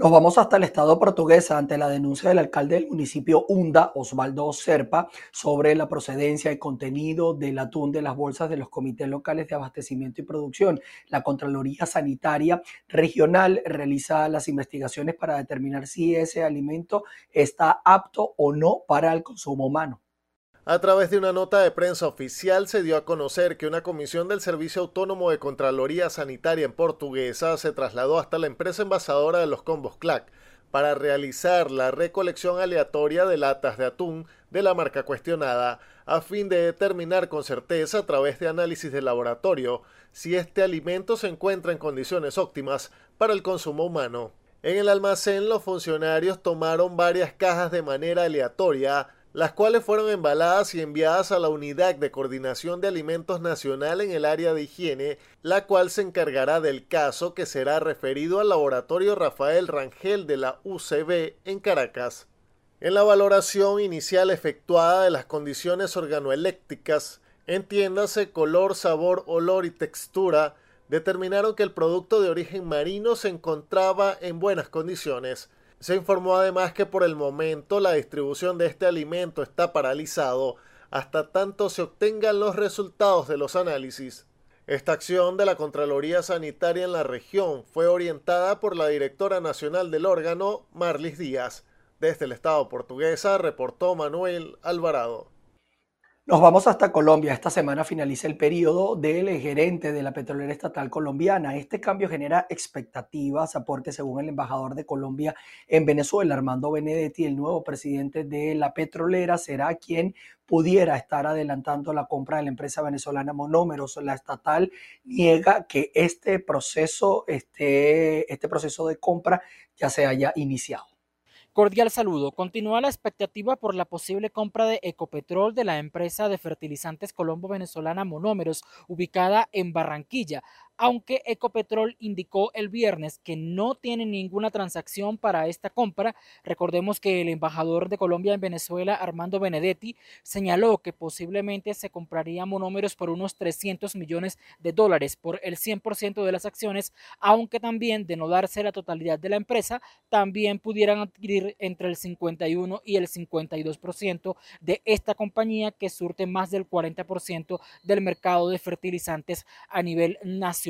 Nos 0.00 0.10
vamos 0.10 0.38
hasta 0.38 0.56
el 0.56 0.62
Estado 0.62 0.98
portugués 0.98 1.50
ante 1.50 1.76
la 1.76 1.90
denuncia 1.90 2.30
del 2.30 2.38
alcalde 2.38 2.76
del 2.76 2.88
municipio 2.88 3.44
Unda, 3.48 3.92
Osvaldo 3.94 4.50
Serpa, 4.54 5.10
sobre 5.30 5.74
la 5.74 5.90
procedencia 5.90 6.50
y 6.50 6.58
contenido 6.58 7.34
del 7.34 7.58
atún 7.58 7.92
de 7.92 8.00
las 8.00 8.16
bolsas 8.16 8.48
de 8.48 8.56
los 8.56 8.70
comités 8.70 9.06
locales 9.08 9.46
de 9.46 9.56
abastecimiento 9.56 10.22
y 10.22 10.24
producción. 10.24 10.80
La 11.08 11.22
Contraloría 11.22 11.84
Sanitaria 11.84 12.62
Regional 12.88 13.60
realiza 13.66 14.26
las 14.30 14.48
investigaciones 14.48 15.16
para 15.16 15.36
determinar 15.36 15.86
si 15.86 16.16
ese 16.16 16.44
alimento 16.44 17.04
está 17.30 17.82
apto 17.84 18.32
o 18.38 18.54
no 18.54 18.84
para 18.88 19.12
el 19.12 19.22
consumo 19.22 19.66
humano. 19.66 20.00
A 20.66 20.78
través 20.78 21.08
de 21.08 21.16
una 21.16 21.32
nota 21.32 21.60
de 21.60 21.70
prensa 21.70 22.06
oficial 22.06 22.68
se 22.68 22.82
dio 22.82 22.98
a 22.98 23.06
conocer 23.06 23.56
que 23.56 23.66
una 23.66 23.82
comisión 23.82 24.28
del 24.28 24.42
Servicio 24.42 24.82
Autónomo 24.82 25.30
de 25.30 25.38
Contraloría 25.38 26.10
Sanitaria 26.10 26.66
en 26.66 26.72
Portuguesa 26.72 27.56
se 27.56 27.72
trasladó 27.72 28.18
hasta 28.18 28.38
la 28.38 28.46
empresa 28.46 28.82
envasadora 28.82 29.38
de 29.38 29.46
los 29.46 29.62
combos 29.62 29.96
CLAC 29.96 30.30
para 30.70 30.94
realizar 30.94 31.70
la 31.70 31.90
recolección 31.90 32.60
aleatoria 32.60 33.24
de 33.24 33.38
latas 33.38 33.78
de 33.78 33.86
atún 33.86 34.26
de 34.50 34.62
la 34.62 34.74
marca 34.74 35.02
cuestionada, 35.04 35.80
a 36.04 36.20
fin 36.20 36.50
de 36.50 36.58
determinar 36.58 37.30
con 37.30 37.42
certeza 37.42 38.00
a 38.00 38.06
través 38.06 38.38
de 38.38 38.48
análisis 38.48 38.92
de 38.92 39.00
laboratorio 39.00 39.80
si 40.12 40.36
este 40.36 40.62
alimento 40.62 41.16
se 41.16 41.28
encuentra 41.28 41.72
en 41.72 41.78
condiciones 41.78 42.36
óptimas 42.36 42.90
para 43.16 43.32
el 43.32 43.42
consumo 43.42 43.86
humano. 43.86 44.32
En 44.62 44.76
el 44.76 44.90
almacén 44.90 45.48
los 45.48 45.62
funcionarios 45.64 46.42
tomaron 46.42 46.98
varias 46.98 47.32
cajas 47.32 47.70
de 47.70 47.80
manera 47.80 48.24
aleatoria, 48.24 49.08
las 49.32 49.52
cuales 49.52 49.84
fueron 49.84 50.10
embaladas 50.10 50.74
y 50.74 50.80
enviadas 50.80 51.30
a 51.30 51.38
la 51.38 51.48
Unidad 51.48 51.94
de 51.94 52.10
Coordinación 52.10 52.80
de 52.80 52.88
Alimentos 52.88 53.40
Nacional 53.40 54.00
en 54.00 54.10
el 54.10 54.24
área 54.24 54.54
de 54.54 54.62
higiene, 54.62 55.18
la 55.42 55.66
cual 55.66 55.90
se 55.90 56.02
encargará 56.02 56.60
del 56.60 56.88
caso 56.88 57.32
que 57.32 57.46
será 57.46 57.78
referido 57.78 58.40
al 58.40 58.48
laboratorio 58.48 59.14
Rafael 59.14 59.68
Rangel 59.68 60.26
de 60.26 60.36
la 60.36 60.58
UCB 60.64 61.34
en 61.44 61.60
Caracas. 61.60 62.26
En 62.80 62.94
la 62.94 63.04
valoración 63.04 63.80
inicial 63.80 64.30
efectuada 64.30 65.04
de 65.04 65.10
las 65.10 65.26
condiciones 65.26 65.96
organoeléctricas, 65.96 67.20
entiéndase 67.46 68.32
color, 68.32 68.74
sabor, 68.74 69.22
olor 69.26 69.64
y 69.64 69.70
textura, 69.70 70.56
determinaron 70.88 71.54
que 71.54 71.62
el 71.62 71.72
producto 71.72 72.20
de 72.20 72.30
origen 72.30 72.64
marino 72.64 73.14
se 73.14 73.28
encontraba 73.28 74.16
en 74.20 74.40
buenas 74.40 74.68
condiciones. 74.68 75.50
Se 75.80 75.96
informó 75.96 76.36
además 76.36 76.74
que 76.74 76.84
por 76.84 77.04
el 77.04 77.16
momento 77.16 77.80
la 77.80 77.92
distribución 77.92 78.58
de 78.58 78.66
este 78.66 78.84
alimento 78.84 79.42
está 79.42 79.72
paralizado 79.72 80.56
hasta 80.90 81.30
tanto 81.32 81.70
se 81.70 81.82
obtengan 81.82 82.38
los 82.38 82.54
resultados 82.54 83.28
de 83.28 83.38
los 83.38 83.56
análisis. 83.56 84.26
Esta 84.66 84.92
acción 84.92 85.38
de 85.38 85.46
la 85.46 85.56
Contraloría 85.56 86.22
Sanitaria 86.22 86.84
en 86.84 86.92
la 86.92 87.02
región 87.02 87.64
fue 87.64 87.86
orientada 87.86 88.60
por 88.60 88.76
la 88.76 88.88
directora 88.88 89.40
nacional 89.40 89.90
del 89.90 90.04
órgano, 90.04 90.66
Marlis 90.72 91.16
Díaz. 91.16 91.64
Desde 91.98 92.26
el 92.26 92.32
Estado 92.32 92.68
portuguesa 92.68 93.38
reportó 93.38 93.94
Manuel 93.94 94.58
Alvarado. 94.62 95.28
Nos 96.30 96.40
vamos 96.40 96.68
hasta 96.68 96.92
Colombia. 96.92 97.32
Esta 97.32 97.50
semana 97.50 97.82
finaliza 97.82 98.28
el 98.28 98.36
periodo 98.36 98.94
del 98.94 99.28
gerente 99.40 99.90
de 99.90 100.00
la 100.00 100.12
petrolera 100.12 100.52
estatal 100.52 100.88
colombiana. 100.88 101.56
Este 101.56 101.80
cambio 101.80 102.08
genera 102.08 102.46
expectativas 102.48 103.58
porque 103.66 103.90
según 103.90 104.20
el 104.20 104.28
embajador 104.28 104.76
de 104.76 104.86
Colombia 104.86 105.34
en 105.66 105.84
Venezuela, 105.86 106.36
Armando 106.36 106.70
Benedetti, 106.70 107.24
el 107.24 107.34
nuevo 107.34 107.64
presidente 107.64 108.22
de 108.22 108.54
la 108.54 108.72
petrolera, 108.72 109.38
será 109.38 109.74
quien 109.74 110.14
pudiera 110.46 110.96
estar 110.96 111.26
adelantando 111.26 111.92
la 111.92 112.06
compra 112.06 112.36
de 112.36 112.44
la 112.44 112.50
empresa 112.50 112.80
venezolana 112.80 113.32
Monómeros. 113.32 113.98
La 114.00 114.14
estatal 114.14 114.70
niega 115.02 115.66
que 115.66 115.90
este 115.96 116.38
proceso, 116.38 117.24
este, 117.26 118.32
este 118.32 118.48
proceso 118.48 118.86
de 118.86 118.98
compra 118.98 119.42
ya 119.74 119.90
se 119.90 120.06
haya 120.06 120.32
iniciado. 120.36 120.99
Cordial 121.52 121.90
saludo. 121.90 122.30
Continúa 122.30 122.80
la 122.80 122.86
expectativa 122.86 123.56
por 123.56 123.74
la 123.74 123.84
posible 123.84 124.30
compra 124.30 124.66
de 124.66 124.78
Ecopetrol 124.84 125.52
de 125.52 125.64
la 125.64 125.78
empresa 125.78 126.28
de 126.28 126.38
fertilizantes 126.38 127.12
colombo-venezolana 127.12 128.04
Monómeros, 128.04 128.62
ubicada 128.86 129.48
en 129.50 129.72
Barranquilla 129.72 130.44
aunque 130.80 131.20
Ecopetrol 131.26 131.94
indicó 131.98 132.50
el 132.54 132.70
viernes 132.70 133.20
que 133.22 133.36
no 133.36 133.74
tiene 133.74 134.06
ninguna 134.06 134.50
transacción 134.50 135.18
para 135.18 135.46
esta 135.46 135.68
compra. 135.68 136.16
Recordemos 136.42 137.00
que 137.00 137.20
el 137.20 137.28
embajador 137.28 137.90
de 137.90 137.98
Colombia 137.98 138.32
en 138.32 138.40
Venezuela, 138.40 138.94
Armando 138.94 139.38
Benedetti, 139.38 139.94
señaló 140.22 140.78
que 140.78 140.94
posiblemente 140.94 141.74
se 141.74 141.90
compraría 141.90 142.46
monómeros 142.46 142.96
por 142.96 143.10
unos 143.10 143.34
300 143.34 143.94
millones 143.94 144.38
de 144.58 144.72
dólares 144.72 145.16
por 145.16 145.38
el 145.42 145.56
100% 145.56 146.24
de 146.24 146.32
las 146.32 146.46
acciones, 146.46 146.94
aunque 147.18 147.60
también 147.60 148.06
de 148.06 148.16
no 148.16 148.26
darse 148.28 148.62
la 148.62 148.72
totalidad 148.72 149.18
de 149.18 149.28
la 149.28 149.36
empresa, 149.36 149.82
también 150.08 150.58
pudieran 150.58 151.00
adquirir 151.00 151.56
entre 151.58 151.88
el 151.88 151.96
51 151.96 152.80
y 152.86 152.96
el 152.96 153.06
52% 153.06 154.34
de 154.62 154.80
esta 154.86 155.14
compañía 155.14 155.72
que 155.72 155.90
surte 155.90 156.24
más 156.24 156.50
del 156.50 156.66
40% 156.66 157.60
del 157.82 158.00
mercado 158.00 158.48
de 158.48 158.58
fertilizantes 158.58 159.44
a 159.68 159.82
nivel 159.82 160.16
nacional. 160.24 160.69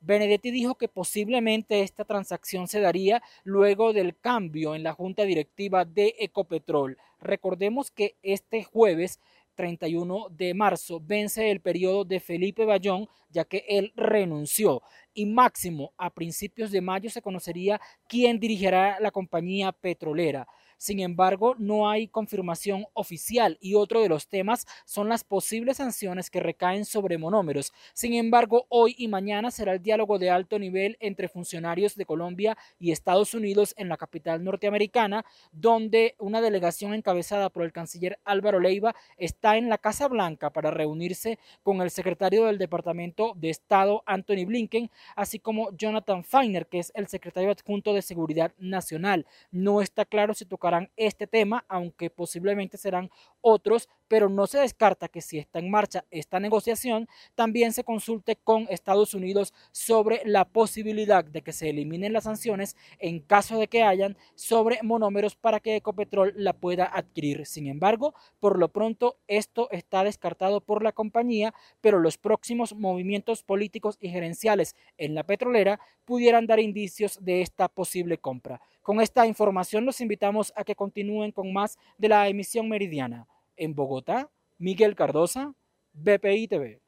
Benedetti 0.00 0.50
dijo 0.50 0.76
que 0.76 0.88
posiblemente 0.88 1.82
esta 1.82 2.04
transacción 2.04 2.68
se 2.68 2.80
daría 2.80 3.22
luego 3.44 3.92
del 3.92 4.16
cambio 4.18 4.74
en 4.74 4.82
la 4.82 4.92
junta 4.92 5.24
directiva 5.24 5.84
de 5.84 6.14
Ecopetrol. 6.18 6.96
Recordemos 7.20 7.90
que 7.90 8.16
este 8.22 8.64
jueves 8.64 9.20
31 9.56 10.28
de 10.30 10.54
marzo 10.54 11.00
vence 11.02 11.50
el 11.50 11.60
periodo 11.60 12.04
de 12.04 12.20
Felipe 12.20 12.64
Bayón, 12.64 13.08
ya 13.30 13.44
que 13.44 13.64
él 13.68 13.92
renunció. 13.96 14.82
Y 15.12 15.26
máximo 15.26 15.92
a 15.96 16.10
principios 16.10 16.70
de 16.70 16.80
mayo 16.80 17.10
se 17.10 17.22
conocería 17.22 17.80
quién 18.06 18.38
dirigirá 18.38 19.00
la 19.00 19.10
compañía 19.10 19.72
petrolera. 19.72 20.46
Sin 20.76 21.00
embargo, 21.00 21.54
no 21.58 21.88
hay 21.88 22.08
confirmación 22.08 22.86
oficial 22.92 23.58
y 23.60 23.74
otro 23.74 24.00
de 24.02 24.08
los 24.08 24.28
temas 24.28 24.66
son 24.84 25.08
las 25.08 25.24
posibles 25.24 25.78
sanciones 25.78 26.30
que 26.30 26.40
recaen 26.40 26.84
sobre 26.84 27.18
monómeros. 27.18 27.72
Sin 27.94 28.14
embargo, 28.14 28.66
hoy 28.68 28.94
y 28.98 29.08
mañana 29.08 29.50
será 29.50 29.72
el 29.72 29.82
diálogo 29.82 30.18
de 30.18 30.30
alto 30.30 30.58
nivel 30.58 30.96
entre 31.00 31.28
funcionarios 31.28 31.96
de 31.96 32.06
Colombia 32.06 32.56
y 32.78 32.92
Estados 32.92 33.34
Unidos 33.34 33.74
en 33.76 33.88
la 33.88 33.96
capital 33.96 34.44
norteamericana, 34.44 35.24
donde 35.52 36.14
una 36.18 36.40
delegación 36.40 36.94
encabezada 36.94 37.50
por 37.50 37.64
el 37.64 37.72
canciller 37.72 38.18
Álvaro 38.24 38.60
Leiva 38.60 38.94
está 39.16 39.56
en 39.56 39.68
la 39.68 39.78
Casa 39.78 40.08
Blanca 40.08 40.50
para 40.50 40.70
reunirse 40.70 41.38
con 41.62 41.80
el 41.80 41.90
secretario 41.90 42.44
del 42.44 42.58
Departamento 42.58 43.32
de 43.36 43.50
Estado 43.50 44.02
Anthony 44.06 44.44
Blinken, 44.46 44.90
así 45.14 45.38
como 45.38 45.76
Jonathan 45.76 46.24
Feiner, 46.24 46.66
que 46.66 46.78
es 46.78 46.92
el 46.94 47.08
secretario 47.08 47.50
adjunto 47.50 47.94
de 47.94 48.02
Seguridad 48.02 48.52
Nacional. 48.58 49.26
No 49.50 49.80
está 49.80 50.04
claro 50.04 50.34
si 50.34 50.44
este 50.96 51.26
tema, 51.26 51.64
aunque 51.68 52.10
posiblemente 52.10 52.76
serán 52.78 53.10
otros, 53.40 53.88
pero 54.08 54.28
no 54.28 54.46
se 54.46 54.58
descarta 54.58 55.08
que 55.08 55.20
si 55.20 55.38
está 55.38 55.58
en 55.58 55.70
marcha 55.70 56.04
esta 56.10 56.40
negociación, 56.40 57.08
también 57.34 57.72
se 57.72 57.84
consulte 57.84 58.36
con 58.36 58.66
Estados 58.70 59.14
Unidos 59.14 59.52
sobre 59.72 60.22
la 60.24 60.44
posibilidad 60.44 61.24
de 61.24 61.42
que 61.42 61.52
se 61.52 61.70
eliminen 61.70 62.12
las 62.12 62.24
sanciones 62.24 62.76
en 62.98 63.20
caso 63.20 63.58
de 63.58 63.68
que 63.68 63.82
hayan 63.82 64.16
sobre 64.34 64.78
monómeros 64.82 65.36
para 65.36 65.60
que 65.60 65.76
Ecopetrol 65.76 66.32
la 66.36 66.52
pueda 66.52 66.84
adquirir. 66.84 67.46
Sin 67.46 67.66
embargo, 67.66 68.14
por 68.40 68.58
lo 68.58 68.68
pronto 68.68 69.16
esto 69.26 69.68
está 69.70 70.04
descartado 70.04 70.60
por 70.60 70.82
la 70.82 70.92
compañía, 70.92 71.54
pero 71.80 71.98
los 71.98 72.18
próximos 72.18 72.74
movimientos 72.74 73.42
políticos 73.42 73.96
y 74.00 74.08
gerenciales 74.08 74.74
en 74.98 75.14
la 75.14 75.24
petrolera 75.24 75.80
pudieran 76.04 76.46
dar 76.46 76.60
indicios 76.60 77.18
de 77.22 77.42
esta 77.42 77.68
posible 77.68 78.18
compra. 78.18 78.60
Con 78.82 79.00
esta 79.00 79.26
información 79.26 79.84
los 79.84 80.00
invitamos 80.00 80.52
a 80.56 80.64
que 80.64 80.76
continúen 80.76 81.32
con 81.32 81.52
más 81.52 81.78
de 81.98 82.08
la 82.08 82.28
emisión 82.28 82.68
meridiana. 82.68 83.26
En 83.56 83.74
Bogotá, 83.74 84.30
Miguel 84.58 84.94
Cardosa, 84.94 85.54
BPI 85.92 86.48
TV. 86.48 86.85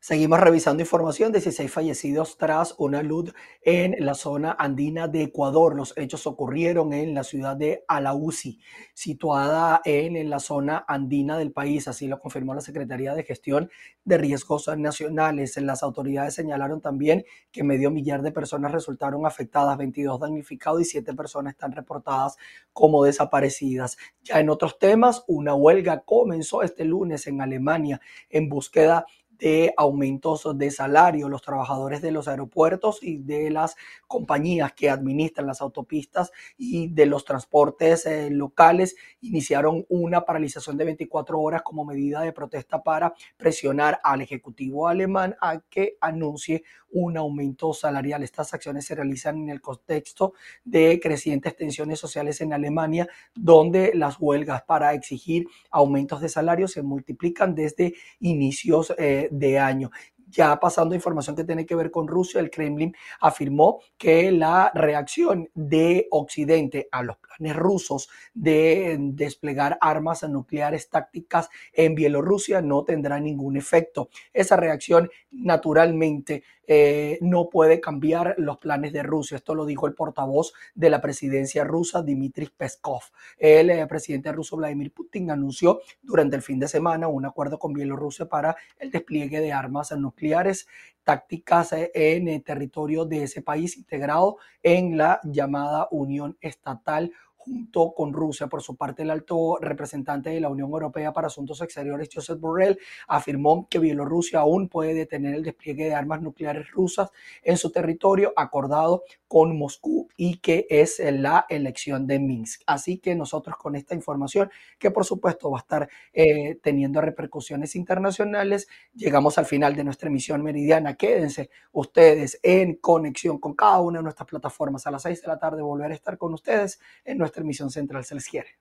Seguimos 0.00 0.38
revisando 0.38 0.80
información. 0.80 1.32
16 1.32 1.72
fallecidos 1.72 2.38
tras 2.38 2.76
una 2.78 3.02
luz 3.02 3.34
en 3.62 3.96
la 3.98 4.14
zona 4.14 4.54
andina 4.56 5.08
de 5.08 5.22
Ecuador. 5.22 5.74
Los 5.74 5.92
hechos 5.98 6.24
ocurrieron 6.28 6.92
en 6.92 7.14
la 7.14 7.24
ciudad 7.24 7.56
de 7.56 7.84
Alausi, 7.88 8.60
situada 8.94 9.80
en 9.84 10.30
la 10.30 10.38
zona 10.38 10.84
andina 10.86 11.36
del 11.36 11.50
país. 11.50 11.88
Así 11.88 12.06
lo 12.06 12.20
confirmó 12.20 12.54
la 12.54 12.60
Secretaría 12.60 13.12
de 13.14 13.24
Gestión 13.24 13.70
de 14.04 14.18
Riesgos 14.18 14.70
Nacionales. 14.78 15.56
Las 15.56 15.82
autoridades 15.82 16.34
señalaron 16.34 16.80
también 16.80 17.24
que 17.50 17.64
medio 17.64 17.90
millar 17.90 18.22
de 18.22 18.30
personas 18.30 18.70
resultaron 18.70 19.26
afectadas, 19.26 19.76
22 19.78 20.20
damnificados 20.20 20.80
y 20.80 20.84
7 20.84 21.12
personas 21.14 21.54
están 21.54 21.72
reportadas 21.72 22.36
como 22.72 23.02
desaparecidas. 23.02 23.98
Ya 24.22 24.38
en 24.38 24.48
otros 24.48 24.78
temas, 24.78 25.24
una 25.26 25.56
huelga 25.56 26.04
comenzó 26.04 26.62
este 26.62 26.84
lunes 26.84 27.26
en 27.26 27.40
Alemania 27.40 28.00
en 28.30 28.48
búsqueda 28.48 29.04
de 29.38 29.72
aumentos 29.76 30.46
de 30.56 30.70
salario. 30.70 31.28
Los 31.28 31.42
trabajadores 31.42 32.02
de 32.02 32.10
los 32.10 32.28
aeropuertos 32.28 33.02
y 33.02 33.18
de 33.18 33.50
las 33.50 33.76
compañías 34.06 34.72
que 34.72 34.90
administran 34.90 35.46
las 35.46 35.60
autopistas 35.60 36.32
y 36.56 36.88
de 36.88 37.06
los 37.06 37.24
transportes 37.24 38.06
eh, 38.06 38.30
locales 38.30 38.96
iniciaron 39.20 39.86
una 39.88 40.24
paralización 40.24 40.76
de 40.76 40.84
24 40.84 41.40
horas 41.40 41.62
como 41.62 41.84
medida 41.84 42.20
de 42.20 42.32
protesta 42.32 42.82
para 42.82 43.14
presionar 43.36 44.00
al 44.02 44.20
Ejecutivo 44.20 44.88
alemán 44.88 45.36
a 45.40 45.60
que 45.70 45.96
anuncie 46.00 46.64
un 46.90 47.16
aumento 47.16 47.72
salarial. 47.74 48.22
Estas 48.22 48.54
acciones 48.54 48.86
se 48.86 48.94
realizan 48.94 49.38
en 49.38 49.50
el 49.50 49.60
contexto 49.60 50.34
de 50.64 50.98
crecientes 51.00 51.56
tensiones 51.56 51.98
sociales 51.98 52.40
en 52.40 52.52
Alemania, 52.52 53.08
donde 53.34 53.92
las 53.94 54.16
huelgas 54.18 54.62
para 54.62 54.94
exigir 54.94 55.46
aumentos 55.70 56.20
de 56.20 56.28
salario 56.28 56.68
se 56.68 56.82
multiplican 56.82 57.54
desde 57.54 57.94
inicios 58.20 58.94
eh, 58.98 59.27
de 59.30 59.58
año. 59.58 59.90
Ya 60.30 60.60
pasando 60.60 60.94
información 60.94 61.34
que 61.34 61.44
tiene 61.44 61.64
que 61.64 61.74
ver 61.74 61.90
con 61.90 62.06
Rusia, 62.06 62.40
el 62.40 62.50
Kremlin 62.50 62.94
afirmó 63.20 63.80
que 63.96 64.30
la 64.30 64.70
reacción 64.74 65.48
de 65.54 66.06
Occidente 66.10 66.86
a 66.92 67.02
los 67.02 67.16
planes 67.16 67.56
rusos 67.56 68.10
de 68.34 68.96
desplegar 68.98 69.78
armas 69.80 70.22
nucleares 70.24 70.90
tácticas 70.90 71.48
en 71.72 71.94
Bielorrusia 71.94 72.60
no 72.60 72.84
tendrá 72.84 73.18
ningún 73.18 73.56
efecto. 73.56 74.10
Esa 74.32 74.56
reacción 74.56 75.08
naturalmente 75.30 76.42
eh, 76.68 77.18
no 77.22 77.48
puede 77.48 77.80
cambiar 77.80 78.34
los 78.36 78.58
planes 78.58 78.92
de 78.92 79.02
Rusia. 79.02 79.38
Esto 79.38 79.54
lo 79.54 79.64
dijo 79.64 79.86
el 79.86 79.94
portavoz 79.94 80.52
de 80.74 80.90
la 80.90 81.00
presidencia 81.00 81.64
rusa, 81.64 82.02
Dmitry 82.02 82.50
Peskov. 82.56 83.00
El 83.38 83.70
eh, 83.70 83.86
presidente 83.86 84.30
ruso 84.30 84.56
Vladimir 84.56 84.92
Putin 84.92 85.30
anunció 85.30 85.80
durante 86.02 86.36
el 86.36 86.42
fin 86.42 86.60
de 86.60 86.68
semana 86.68 87.08
un 87.08 87.24
acuerdo 87.24 87.58
con 87.58 87.72
Bielorrusia 87.72 88.26
para 88.26 88.54
el 88.78 88.90
despliegue 88.90 89.40
de 89.40 89.52
armas 89.52 89.92
nucleares 89.92 90.66
tácticas 91.08 91.72
eh, 91.72 91.90
en 91.94 92.28
el 92.28 92.42
territorio 92.42 93.06
de 93.06 93.22
ese 93.22 93.40
país 93.40 93.78
integrado 93.78 94.36
en 94.62 94.98
la 94.98 95.20
llamada 95.24 95.88
Unión 95.90 96.36
Estatal 96.42 97.12
junto 97.48 97.92
con 97.94 98.12
Rusia. 98.12 98.46
Por 98.46 98.62
su 98.62 98.76
parte, 98.76 99.02
el 99.02 99.10
alto 99.10 99.58
representante 99.60 100.30
de 100.30 100.40
la 100.40 100.48
Unión 100.48 100.70
Europea 100.70 101.12
para 101.12 101.28
Asuntos 101.28 101.60
Exteriores, 101.62 102.08
Josep 102.12 102.38
Borrell, 102.38 102.78
afirmó 103.06 103.66
que 103.68 103.78
Bielorrusia 103.78 104.40
aún 104.40 104.68
puede 104.68 104.94
detener 104.94 105.34
el 105.34 105.42
despliegue 105.42 105.86
de 105.86 105.94
armas 105.94 106.20
nucleares 106.20 106.70
rusas 106.70 107.10
en 107.42 107.56
su 107.56 107.70
territorio 107.70 108.32
acordado 108.36 109.02
con 109.26 109.58
Moscú 109.58 110.08
y 110.16 110.38
que 110.38 110.66
es 110.68 111.00
la 111.04 111.46
elección 111.48 112.06
de 112.06 112.18
Minsk. 112.18 112.62
Así 112.66 112.98
que 112.98 113.14
nosotros 113.14 113.56
con 113.56 113.76
esta 113.76 113.94
información, 113.94 114.50
que 114.78 114.90
por 114.90 115.04
supuesto 115.04 115.50
va 115.50 115.58
a 115.58 115.60
estar 115.60 115.88
eh, 116.12 116.58
teniendo 116.62 117.00
repercusiones 117.00 117.76
internacionales, 117.76 118.68
llegamos 118.94 119.38
al 119.38 119.46
final 119.46 119.76
de 119.76 119.84
nuestra 119.84 120.08
emisión 120.08 120.42
meridiana. 120.42 120.94
Quédense 120.94 121.50
ustedes 121.72 122.40
en 122.42 122.74
conexión 122.76 123.38
con 123.38 123.54
cada 123.54 123.80
una 123.80 123.98
de 123.98 124.04
nuestras 124.04 124.28
plataformas. 124.28 124.86
A 124.86 124.90
las 124.90 125.02
seis 125.02 125.22
de 125.22 125.28
la 125.28 125.38
tarde 125.38 125.62
volver 125.62 125.90
a 125.90 125.94
estar 125.94 126.18
con 126.18 126.34
ustedes 126.34 126.80
en 127.04 127.18
nuestra 127.18 127.37
emisión 127.42 127.70
central 127.70 128.04
se 128.04 128.14
les 128.14 128.28
quiere. 128.28 128.58